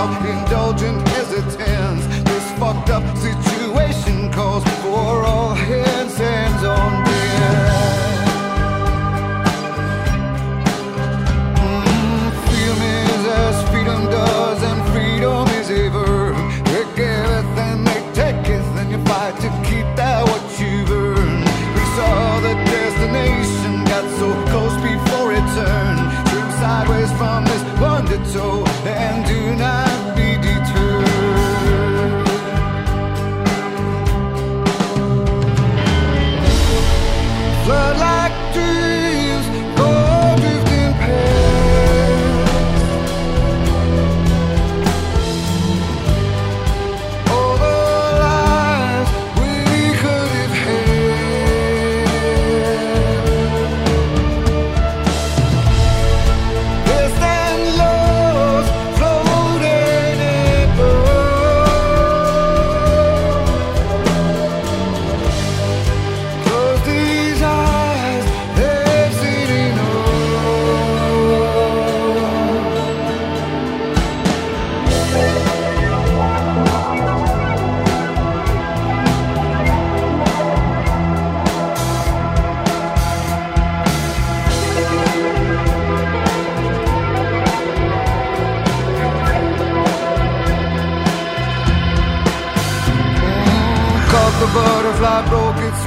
Self-indulgent 0.00 1.06
hesitance. 1.08 2.06
This 2.28 2.46
fucked 2.58 2.88
up 2.88 3.04
situation 3.18 4.32
calls 4.32 4.64
for 4.82 5.24
all 5.30 5.52
hands, 5.52 6.16
hands 6.16 6.62
on 6.64 6.90
deck. 7.04 8.22
Mm, 11.64 12.28
freedom 12.44 12.80
is 13.02 13.22
as 13.44 13.56
freedom 13.70 14.00
does, 14.16 14.60
and 14.70 14.80
freedom 14.92 15.44
is. 15.58 15.68
They 15.68 15.88
you 18.92 19.00
fight 19.04 19.34
to 19.44 19.48
keep 19.68 19.86
that 20.00 20.20
what 20.30 20.44
you've 20.58 20.90
earned. 20.90 21.44
We 21.76 21.84
saw 21.96 22.40
the 22.46 22.54
destination, 22.74 23.72
got 23.92 24.06
so 24.20 24.28
close 24.50 24.76
before 24.90 25.28
it 25.38 25.46
turned. 25.58 26.02
Swim 26.28 26.50
sideways 26.62 27.12
from 27.20 27.40
this 27.50 27.62
bonded 27.78 28.24
toe, 28.32 28.64
and 28.86 29.26
do 29.26 29.40
not 29.62 29.79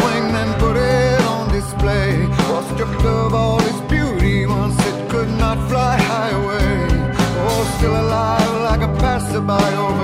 its 0.01 0.33
then 0.35 0.49
put 0.59 0.75
it 0.75 1.21
on 1.21 1.51
display. 1.51 2.27
Was 2.49 2.65
stripped 2.73 3.05
of 3.05 3.33
all 3.33 3.59
its 3.59 3.81
beauty 3.81 4.45
once 4.45 4.77
it 4.87 5.09
could 5.09 5.29
not 5.37 5.57
fly 5.69 5.97
high 5.97 6.31
away. 6.41 6.87
Oh, 7.45 7.63
still 7.77 7.95
alive 8.05 8.53
like 8.69 8.81
a 8.81 8.91
passerby, 8.99 9.67
overdosed 9.85 10.02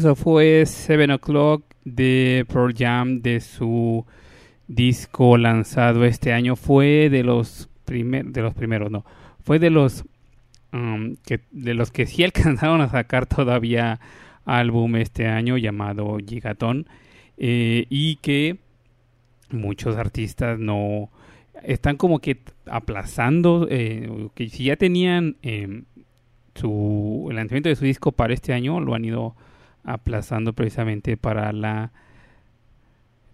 Eso 0.00 0.14
fue 0.14 0.64
Seven 0.64 1.10
O'Clock 1.10 1.62
de 1.84 2.46
Pearl 2.50 2.72
Jam 2.74 3.20
de 3.20 3.38
su 3.38 4.06
disco 4.66 5.36
lanzado 5.36 6.06
este 6.06 6.32
año. 6.32 6.56
Fue 6.56 7.10
de 7.10 7.22
los 7.22 7.68
de 7.84 8.40
los 8.40 8.54
primeros, 8.54 8.90
no. 8.90 9.04
Fue 9.44 9.58
de 9.58 9.68
los 9.68 10.06
um, 10.72 11.16
que 11.16 11.40
de 11.50 11.74
los 11.74 11.90
que 11.90 12.06
sí 12.06 12.24
alcanzaron 12.24 12.80
a 12.80 12.88
sacar 12.88 13.26
todavía 13.26 14.00
álbum 14.46 14.96
este 14.96 15.26
año 15.26 15.58
llamado 15.58 16.16
Gigatón 16.26 16.86
eh, 17.36 17.84
y 17.90 18.16
que 18.22 18.56
muchos 19.50 19.98
artistas 19.98 20.58
no 20.58 21.10
están 21.62 21.98
como 21.98 22.20
que 22.20 22.38
aplazando 22.64 23.66
eh, 23.68 24.30
que 24.34 24.48
si 24.48 24.64
ya 24.64 24.76
tenían 24.76 25.36
eh, 25.42 25.82
su 26.54 27.26
el 27.28 27.36
lanzamiento 27.36 27.68
de 27.68 27.76
su 27.76 27.84
disco 27.84 28.12
para 28.12 28.32
este 28.32 28.54
año 28.54 28.80
lo 28.80 28.94
han 28.94 29.04
ido 29.04 29.36
aplazando 29.84 30.52
precisamente 30.52 31.16
para 31.16 31.52
la 31.52 31.92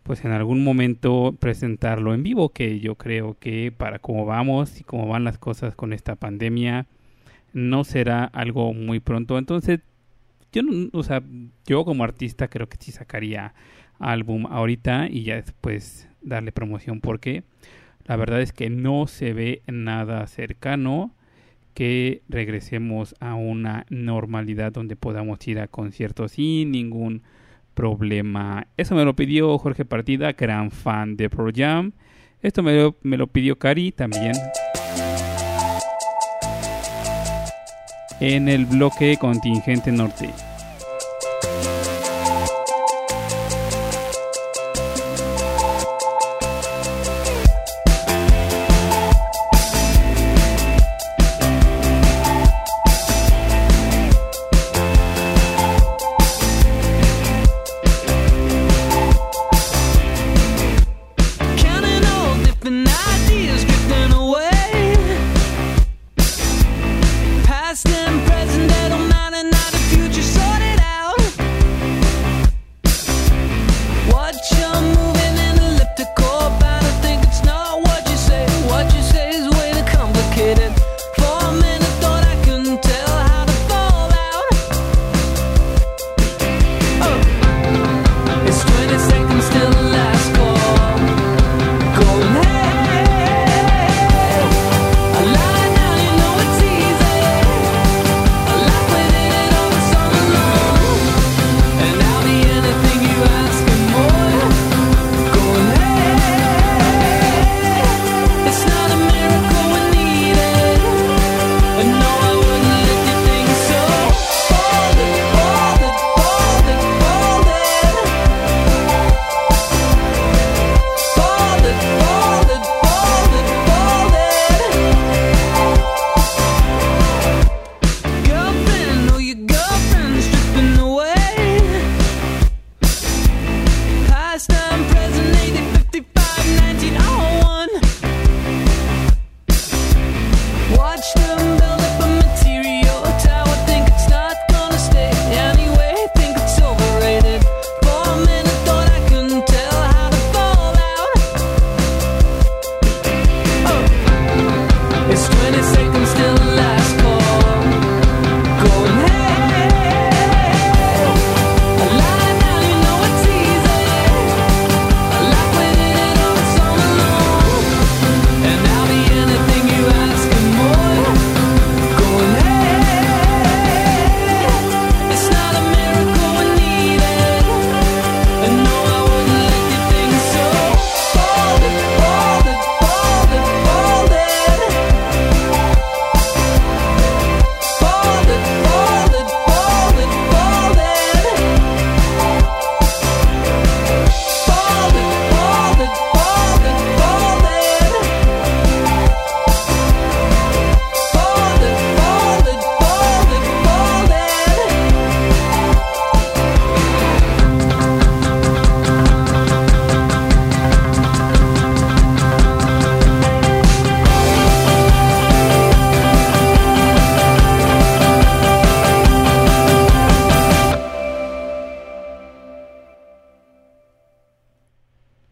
pues 0.02 0.24
en 0.24 0.30
algún 0.30 0.62
momento 0.62 1.34
presentarlo 1.38 2.14
en 2.14 2.22
vivo 2.22 2.50
que 2.50 2.78
yo 2.78 2.94
creo 2.94 3.36
que 3.40 3.72
para 3.76 3.98
cómo 3.98 4.24
vamos 4.24 4.80
y 4.80 4.84
cómo 4.84 5.08
van 5.08 5.24
las 5.24 5.36
cosas 5.36 5.74
con 5.74 5.92
esta 5.92 6.14
pandemia 6.14 6.86
no 7.52 7.82
será 7.82 8.24
algo 8.24 8.72
muy 8.72 9.00
pronto. 9.00 9.36
Entonces 9.36 9.80
yo 10.52 10.62
no, 10.62 10.90
o 10.92 11.02
sea 11.02 11.22
yo 11.66 11.84
como 11.84 12.04
artista 12.04 12.46
creo 12.48 12.68
que 12.68 12.76
sí 12.78 12.92
sacaría 12.92 13.52
álbum 13.98 14.46
ahorita 14.46 15.08
y 15.08 15.24
ya 15.24 15.36
después 15.36 16.08
darle 16.22 16.52
promoción 16.52 17.00
porque 17.00 17.42
la 18.04 18.16
verdad 18.16 18.40
es 18.40 18.52
que 18.52 18.70
no 18.70 19.08
se 19.08 19.32
ve 19.32 19.62
nada 19.66 20.26
cercano 20.28 21.10
que 21.76 22.22
regresemos 22.30 23.14
a 23.20 23.34
una 23.34 23.84
normalidad 23.90 24.72
donde 24.72 24.96
podamos 24.96 25.46
ir 25.46 25.60
a 25.60 25.68
conciertos 25.68 26.32
sin 26.32 26.70
ningún 26.70 27.22
problema. 27.74 28.66
Eso 28.78 28.94
me 28.94 29.04
lo 29.04 29.14
pidió 29.14 29.58
Jorge 29.58 29.84
Partida, 29.84 30.32
gran 30.32 30.70
fan 30.70 31.18
de 31.18 31.28
Pro 31.28 31.50
Jam. 31.54 31.92
Esto 32.40 32.62
me 32.62 32.74
lo, 32.74 32.96
me 33.02 33.18
lo 33.18 33.26
pidió 33.26 33.58
Cari 33.58 33.92
también. 33.92 34.32
En 38.20 38.48
el 38.48 38.64
bloque 38.64 39.18
contingente 39.18 39.92
norte. 39.92 40.30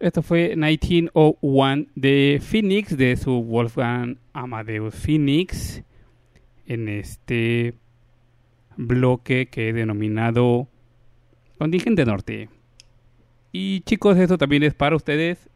Esto 0.05 0.20
fue 0.20 0.48
1901 0.51 1.86
de 1.94 2.39
Phoenix, 2.43 2.94
de 2.94 3.16
su 3.16 3.43
Wolfgang 3.43 4.18
Amadeus 4.35 4.94
Phoenix, 4.94 5.82
en 6.66 6.90
este 6.90 7.72
bloque 8.76 9.47
que 9.47 9.70
he 9.70 9.72
denominado 9.72 10.68
Contingente 11.56 12.05
Norte. 12.05 12.51
Y 13.51 13.81
chicos, 13.81 14.18
esto 14.18 14.36
también 14.36 14.64
es 14.64 14.74
para 14.74 14.94
ustedes. 14.94 15.48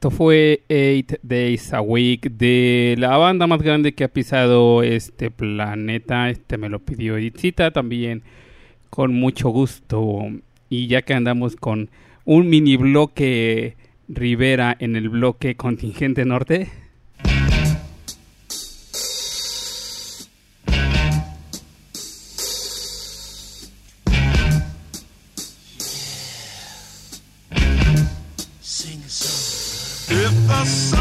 Esto 0.00 0.10
fue 0.10 0.62
8 0.70 1.18
Days 1.22 1.74
a 1.74 1.82
Week 1.82 2.30
de 2.30 2.94
la 2.96 3.18
banda 3.18 3.46
más 3.46 3.60
grande 3.60 3.92
que 3.92 4.04
ha 4.04 4.08
pisado 4.08 4.82
este 4.82 5.30
planeta. 5.30 6.30
Este 6.30 6.56
me 6.56 6.70
lo 6.70 6.78
pidió 6.78 7.18
Edithita 7.18 7.70
también 7.70 8.22
con 8.88 9.12
mucho 9.12 9.50
gusto. 9.50 10.26
Y 10.70 10.86
ya 10.86 11.02
que 11.02 11.12
andamos 11.12 11.54
con 11.54 11.90
un 12.24 12.48
mini 12.48 12.78
bloque 12.78 13.76
Rivera 14.08 14.74
en 14.80 14.96
el 14.96 15.10
bloque 15.10 15.56
contingente 15.56 16.24
norte, 16.24 16.70
If 30.12 30.34
the 30.48 30.64
sun 30.64 30.99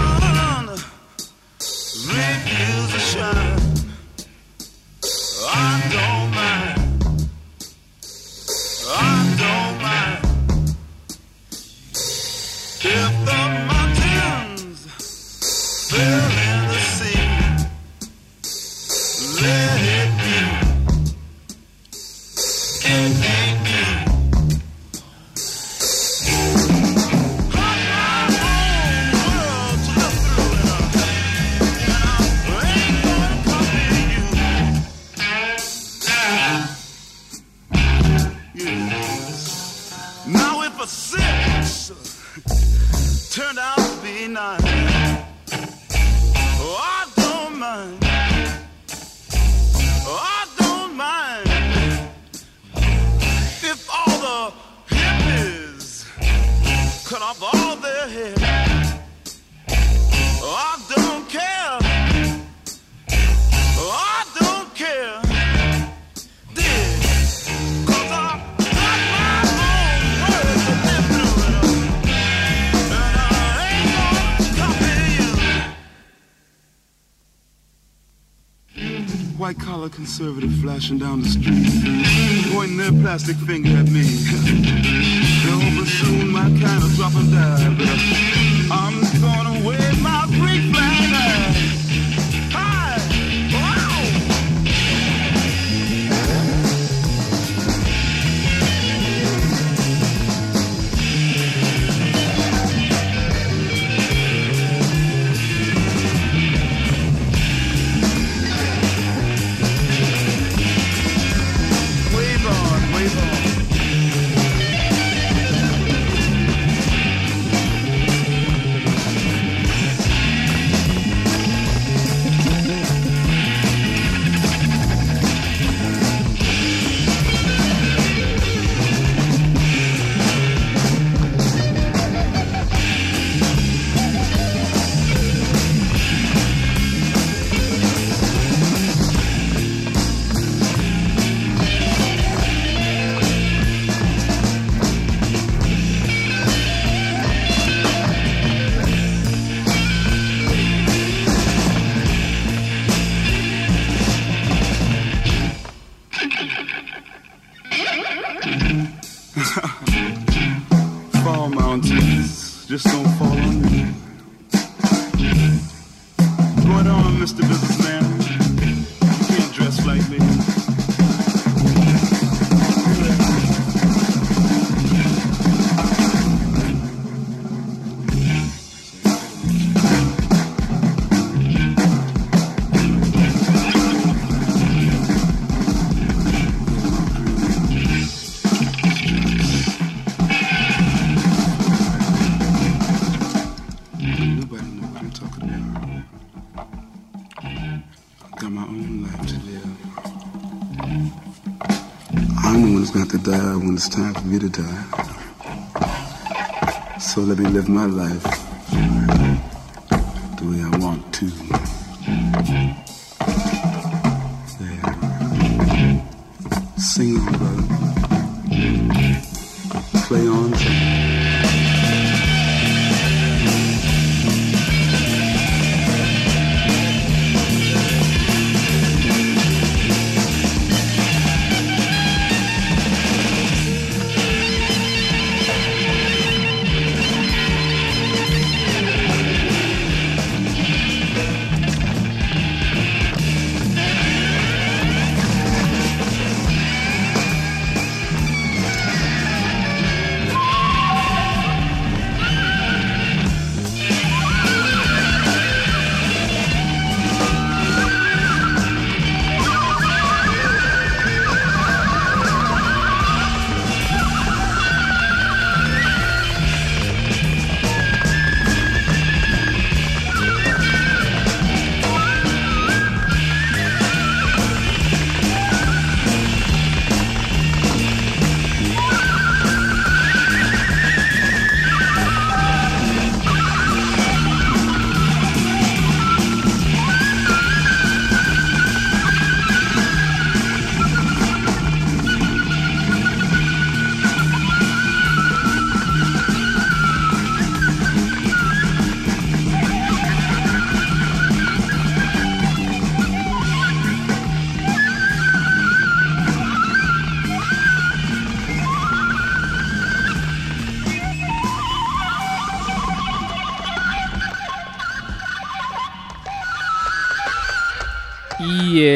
conservative 80.10 80.52
flashing 80.60 80.98
down 80.98 81.22
the 81.22 81.30
street, 81.30 82.52
pointing 82.52 82.77
their 82.77 82.91
plastic 83.03 83.36
finger 83.38 83.69
at 83.77 83.91
me. 83.91 84.95
time 203.99 204.13
for 204.13 204.27
me 204.27 204.39
to 204.39 204.47
die. 204.47 204.84
So 206.99 207.19
let 207.19 207.38
me 207.38 207.47
live 207.47 207.67
my 207.67 207.85
life 207.85 208.38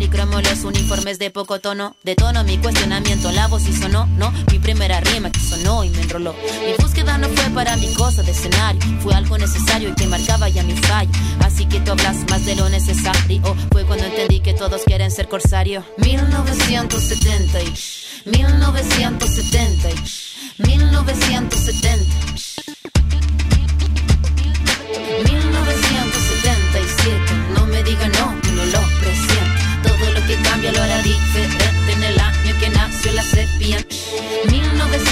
policromos, 0.01 0.41
los 0.41 0.63
uniformes 0.63 1.19
de 1.19 1.29
poco 1.29 1.59
tono. 1.59 1.95
De 2.03 2.15
tono 2.15 2.43
mi 2.43 2.57
cuestionamiento, 2.57 3.31
la 3.31 3.47
voz 3.47 3.67
y 3.67 3.73
sonó, 3.73 4.07
no. 4.17 4.31
Mi 4.51 4.57
primera 4.57 4.99
rima 4.99 5.31
que 5.31 5.39
sonó 5.39 5.83
y 5.83 5.91
me 5.91 6.01
enroló. 6.01 6.33
Mi 6.65 6.73
búsqueda 6.83 7.19
no 7.19 7.29
fue 7.29 7.51
para 7.51 7.77
mi 7.77 7.93
cosa 7.93 8.23
de 8.23 8.31
escenario, 8.31 8.81
fue 9.01 9.13
algo 9.13 9.37
necesario 9.37 9.89
y 9.89 9.93
que 9.93 10.07
marcaba 10.07 10.49
ya 10.49 10.63
mi 10.63 10.75
fallo. 10.75 11.11
Así 11.41 11.67
que 11.67 11.79
tú 11.81 11.91
hablas 11.91 12.17
más 12.31 12.43
de 12.47 12.55
lo 12.55 12.67
necesario. 12.69 13.43
Fue 13.71 13.85
cuando 13.85 14.05
entendí 14.05 14.39
que 14.39 14.55
todos 14.55 14.81
quieren 14.85 15.11
ser 15.11 15.27
corsario. 15.27 15.83
1970, 15.97 17.61
y 17.61 17.71
1970, 18.25 19.89
y 19.91 19.93
1970. 20.67 22.05
1977, 25.23 27.19
no 27.53 27.67
me 27.67 27.83
diga 27.83 28.07
no, 28.07 28.50
cambia 30.61 30.71
lo 30.73 30.83
hará 30.83 31.01
diferente 31.01 31.91
en 31.91 32.03
el 32.03 32.19
año 32.19 32.59
que 32.59 32.69
nació 32.69 33.11
la 33.13 33.23
serpiente. 33.23 33.95
1977, 34.51 35.10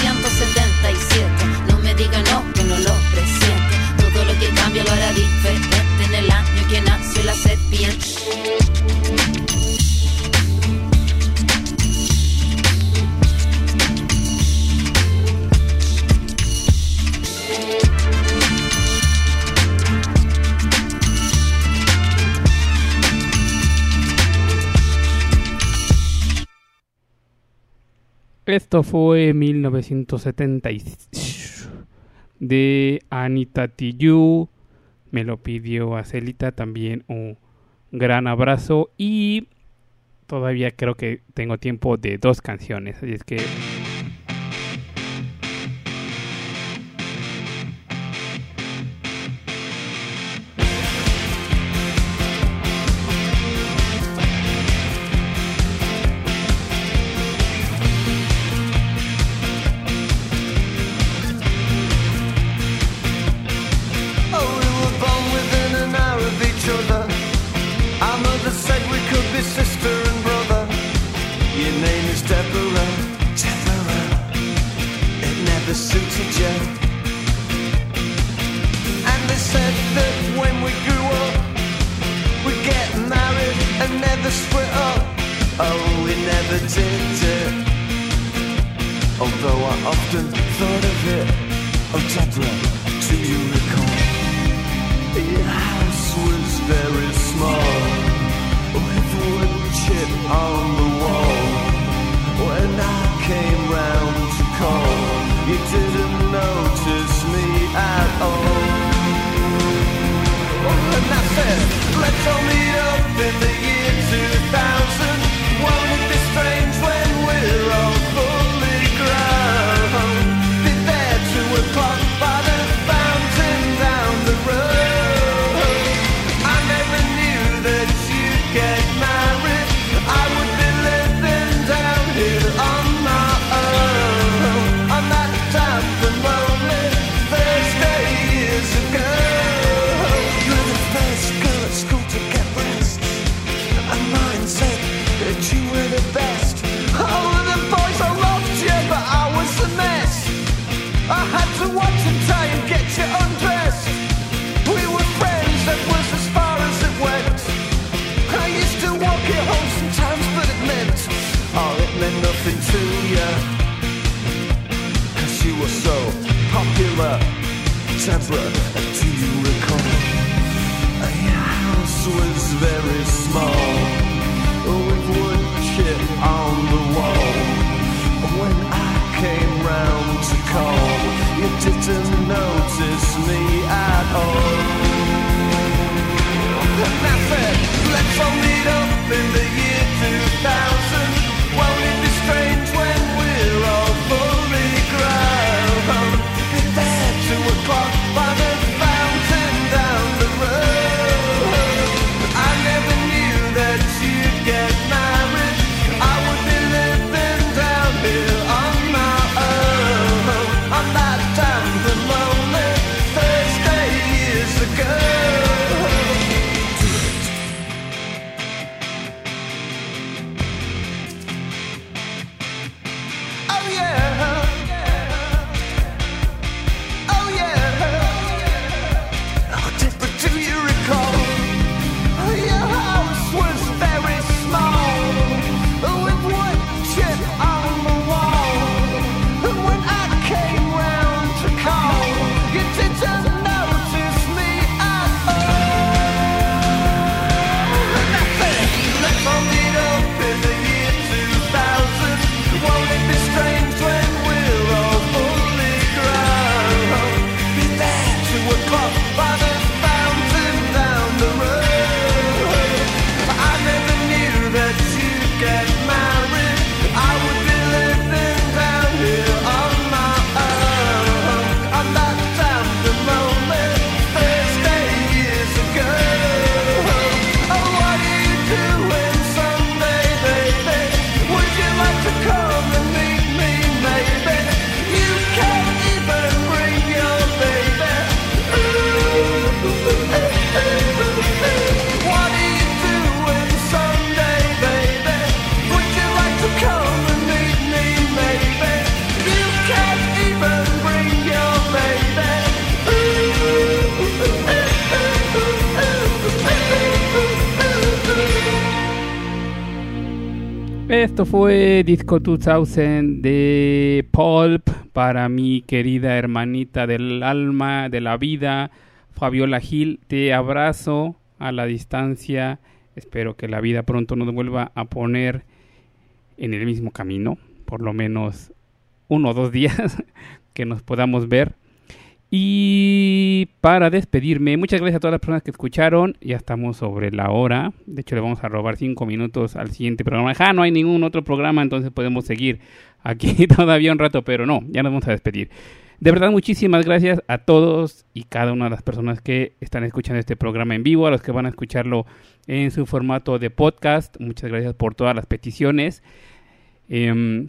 Esto 28.52 28.82
fue 28.82 29.32
1970 29.32 30.70
de 32.40 33.02
Anita 33.08 33.68
Tijoux. 33.68 34.48
Me 35.12 35.22
lo 35.22 35.36
pidió 35.36 35.96
a 35.96 36.04
Celita 36.04 36.52
también 36.52 37.04
un 37.06 37.38
gran 37.92 38.26
abrazo 38.26 38.90
y 38.96 39.48
todavía 40.26 40.72
creo 40.72 40.96
que 40.96 41.22
tengo 41.34 41.58
tiempo 41.58 41.96
de 41.96 42.18
dos 42.18 42.40
canciones, 42.40 42.96
así 42.96 43.12
es 43.12 43.24
que 43.24 43.38
Disco 311.84 312.20
2000 312.20 313.22
de 313.22 314.06
Pulp 314.10 314.68
para 314.92 315.28
mi 315.28 315.62
querida 315.62 316.18
hermanita 316.18 316.86
del 316.86 317.22
alma, 317.22 317.88
de 317.88 318.00
la 318.00 318.18
vida, 318.18 318.70
Fabiola 319.12 319.60
Gil. 319.60 319.98
Te 320.06 320.34
abrazo 320.34 321.16
a 321.38 321.52
la 321.52 321.64
distancia. 321.64 322.60
Espero 322.96 323.36
que 323.36 323.48
la 323.48 323.62
vida 323.62 323.84
pronto 323.84 324.14
nos 324.14 324.32
vuelva 324.34 324.72
a 324.74 324.84
poner 324.86 325.44
en 326.36 326.52
el 326.52 326.66
mismo 326.66 326.90
camino, 326.90 327.38
por 327.64 327.80
lo 327.80 327.94
menos 327.94 328.52
uno 329.08 329.30
o 329.30 329.34
dos 329.34 329.50
días 329.50 330.02
que 330.52 330.66
nos 330.66 330.82
podamos 330.82 331.28
ver. 331.28 331.54
Y 332.32 333.48
para 333.60 333.90
despedirme, 333.90 334.56
muchas 334.56 334.80
gracias 334.80 334.98
a 334.98 335.00
todas 335.00 335.12
las 335.12 335.20
personas 335.20 335.42
que 335.42 335.50
escucharon. 335.50 336.16
Ya 336.20 336.36
estamos 336.36 336.76
sobre 336.76 337.10
la 337.10 337.30
hora. 337.30 337.72
De 337.86 338.02
hecho, 338.02 338.14
le 338.14 338.20
vamos 338.20 338.44
a 338.44 338.48
robar 338.48 338.76
cinco 338.76 339.04
minutos 339.04 339.56
al 339.56 339.72
siguiente 339.72 340.04
programa. 340.04 340.34
Ja, 340.34 340.52
no 340.52 340.62
hay 340.62 340.70
ningún 340.70 341.02
otro 341.02 341.24
programa, 341.24 341.60
entonces 341.62 341.90
podemos 341.90 342.24
seguir 342.24 342.60
aquí 343.02 343.46
todavía 343.56 343.90
un 343.90 343.98
rato, 343.98 344.22
pero 344.22 344.46
no, 344.46 344.60
ya 344.68 344.84
nos 344.84 344.92
vamos 344.92 345.08
a 345.08 345.10
despedir. 345.10 345.50
De 345.98 346.12
verdad, 346.12 346.30
muchísimas 346.30 346.86
gracias 346.86 347.20
a 347.26 347.38
todos 347.38 348.06
y 348.14 348.22
cada 348.22 348.52
una 348.52 348.64
de 348.66 348.70
las 348.70 348.82
personas 348.82 349.20
que 349.20 349.54
están 349.60 349.84
escuchando 349.84 350.18
este 350.18 350.36
programa 350.36 350.74
en 350.74 350.82
vivo, 350.82 351.06
a 351.06 351.10
los 351.10 351.20
que 351.20 351.32
van 351.32 351.46
a 351.46 351.50
escucharlo 351.50 352.06
en 352.46 352.70
su 352.70 352.86
formato 352.86 353.38
de 353.38 353.50
podcast. 353.50 354.18
Muchas 354.20 354.50
gracias 354.50 354.72
por 354.74 354.94
todas 354.94 355.14
las 355.14 355.26
peticiones. 355.26 356.02
Em, 356.88 357.48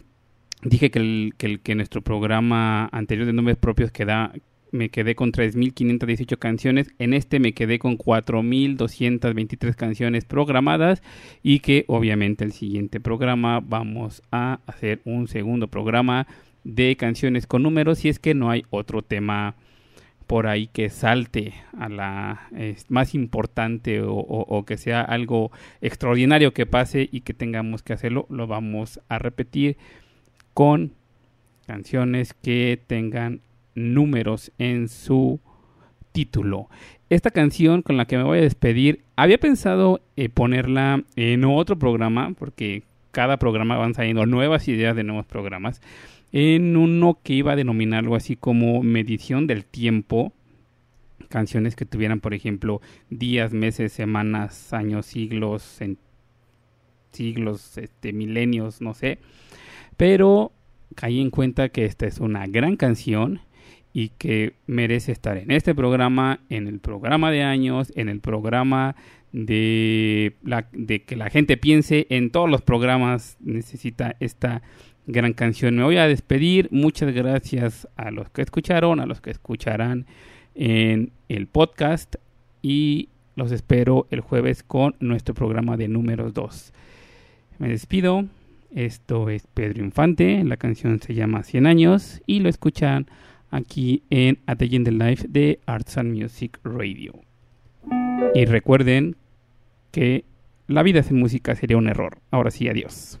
dije 0.62 0.90
que, 0.90 0.98
el, 0.98 1.60
que 1.62 1.74
nuestro 1.74 2.02
programa 2.02 2.90
anterior 2.92 3.26
de 3.26 3.32
nombres 3.32 3.56
propios 3.56 3.90
queda, 3.90 4.32
me 4.72 4.88
quedé 4.88 5.14
con 5.14 5.32
3.518 5.32 6.38
canciones. 6.38 6.88
En 6.98 7.14
este 7.14 7.38
me 7.38 7.52
quedé 7.52 7.78
con 7.78 7.96
4.223 7.96 9.74
canciones 9.76 10.24
programadas. 10.24 11.02
Y 11.42 11.60
que 11.60 11.84
obviamente 11.86 12.44
el 12.44 12.52
siguiente 12.52 12.98
programa 12.98 13.60
vamos 13.60 14.22
a 14.32 14.60
hacer 14.66 15.00
un 15.04 15.28
segundo 15.28 15.68
programa 15.68 16.26
de 16.64 16.96
canciones 16.96 17.46
con 17.46 17.62
números. 17.62 18.00
Si 18.00 18.08
es 18.08 18.18
que 18.18 18.34
no 18.34 18.50
hay 18.50 18.64
otro 18.70 19.02
tema 19.02 19.54
por 20.26 20.46
ahí 20.46 20.66
que 20.68 20.88
salte 20.88 21.52
a 21.78 21.90
la 21.90 22.48
más 22.88 23.14
importante 23.14 24.00
o, 24.00 24.14
o, 24.14 24.64
que 24.64 24.78
sea 24.78 25.02
algo 25.02 25.52
extraordinario 25.82 26.54
que 26.54 26.64
pase 26.64 27.06
y 27.12 27.20
que 27.20 27.34
tengamos 27.34 27.82
que 27.82 27.92
hacerlo, 27.92 28.26
lo 28.30 28.46
vamos 28.46 29.00
a 29.08 29.18
repetir 29.18 29.76
con 30.54 30.92
canciones 31.66 32.32
que 32.32 32.80
tengan 32.86 33.40
números 33.74 34.52
en 34.58 34.88
su 34.88 35.40
título. 36.12 36.68
Esta 37.10 37.30
canción 37.30 37.82
con 37.82 37.96
la 37.96 38.06
que 38.06 38.16
me 38.16 38.22
voy 38.22 38.38
a 38.38 38.42
despedir, 38.42 39.02
había 39.16 39.38
pensado 39.38 40.00
eh, 40.16 40.28
ponerla 40.28 41.04
en 41.16 41.44
otro 41.44 41.78
programa, 41.78 42.34
porque 42.38 42.84
cada 43.10 43.36
programa 43.36 43.76
van 43.76 43.94
saliendo 43.94 44.24
nuevas 44.26 44.68
ideas 44.68 44.96
de 44.96 45.04
nuevos 45.04 45.26
programas, 45.26 45.80
en 46.32 46.76
uno 46.76 47.18
que 47.22 47.34
iba 47.34 47.52
a 47.52 47.56
denominar 47.56 48.00
algo 48.00 48.16
así 48.16 48.36
como 48.36 48.82
medición 48.82 49.46
del 49.46 49.64
tiempo, 49.64 50.32
canciones 51.28 51.76
que 51.76 51.84
tuvieran, 51.84 52.20
por 52.20 52.34
ejemplo, 52.34 52.80
días, 53.10 53.52
meses, 53.52 53.92
semanas, 53.92 54.72
años, 54.72 55.06
siglos, 55.06 55.80
siglos, 57.10 57.76
este, 57.76 58.12
milenios, 58.12 58.80
no 58.80 58.94
sé, 58.94 59.18
pero 59.96 60.52
caí 60.94 61.20
en 61.20 61.30
cuenta 61.30 61.68
que 61.68 61.84
esta 61.84 62.06
es 62.06 62.18
una 62.18 62.46
gran 62.46 62.76
canción 62.76 63.40
y 63.92 64.10
que 64.10 64.54
merece 64.66 65.12
estar 65.12 65.36
en 65.36 65.50
este 65.50 65.74
programa, 65.74 66.40
en 66.48 66.66
el 66.66 66.80
programa 66.80 67.30
de 67.30 67.42
años, 67.42 67.92
en 67.94 68.08
el 68.08 68.20
programa 68.20 68.96
de, 69.32 70.34
que 71.06 71.16
la 71.16 71.30
gente 71.30 71.56
piense, 71.56 72.06
en 72.10 72.30
todos 72.30 72.48
los 72.48 72.62
programas 72.62 73.36
necesita 73.40 74.16
esta 74.20 74.62
gran 75.06 75.32
canción. 75.32 75.76
Me 75.76 75.84
voy 75.84 75.96
a 75.96 76.06
despedir, 76.06 76.68
muchas 76.70 77.12
gracias 77.12 77.88
a 77.96 78.10
los 78.10 78.30
que 78.30 78.42
escucharon, 78.42 79.00
a 79.00 79.06
los 79.06 79.20
que 79.20 79.30
escucharán 79.30 80.06
en 80.54 81.12
el 81.28 81.46
podcast 81.46 82.16
y 82.62 83.08
los 83.34 83.52
espero 83.52 84.06
el 84.10 84.20
jueves 84.20 84.62
con 84.62 84.94
nuestro 85.00 85.34
programa 85.34 85.76
de 85.76 85.88
números 85.88 86.34
2. 86.34 86.72
Me 87.58 87.68
despido. 87.68 88.26
Esto 88.74 89.28
es 89.28 89.46
Pedro 89.48 89.84
Infante, 89.84 90.42
la 90.44 90.56
canción 90.56 90.98
se 90.98 91.12
llama 91.12 91.42
100 91.42 91.66
años 91.66 92.22
y 92.26 92.40
lo 92.40 92.48
escuchan 92.48 93.06
aquí 93.52 94.02
en 94.10 94.38
At 94.46 94.56
the 94.56 94.64
End 94.64 94.88
Life 94.88 95.26
de 95.28 95.60
Arts 95.66 95.96
and 95.98 96.12
Music 96.12 96.58
Radio. 96.64 97.12
Y 98.34 98.44
recuerden 98.46 99.16
que 99.92 100.24
la 100.66 100.82
vida 100.82 101.02
sin 101.02 101.18
música 101.18 101.54
sería 101.54 101.76
un 101.76 101.86
error. 101.86 102.18
Ahora 102.30 102.50
sí, 102.50 102.68
adiós. 102.68 103.20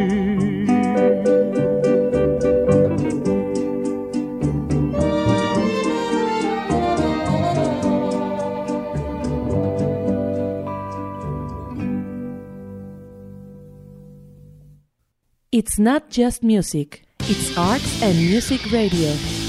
It's 15.61 15.77
not 15.77 16.09
just 16.09 16.41
music, 16.41 17.03
it's 17.19 17.55
arts 17.55 18.01
and 18.01 18.17
music 18.17 18.71
radio. 18.71 19.40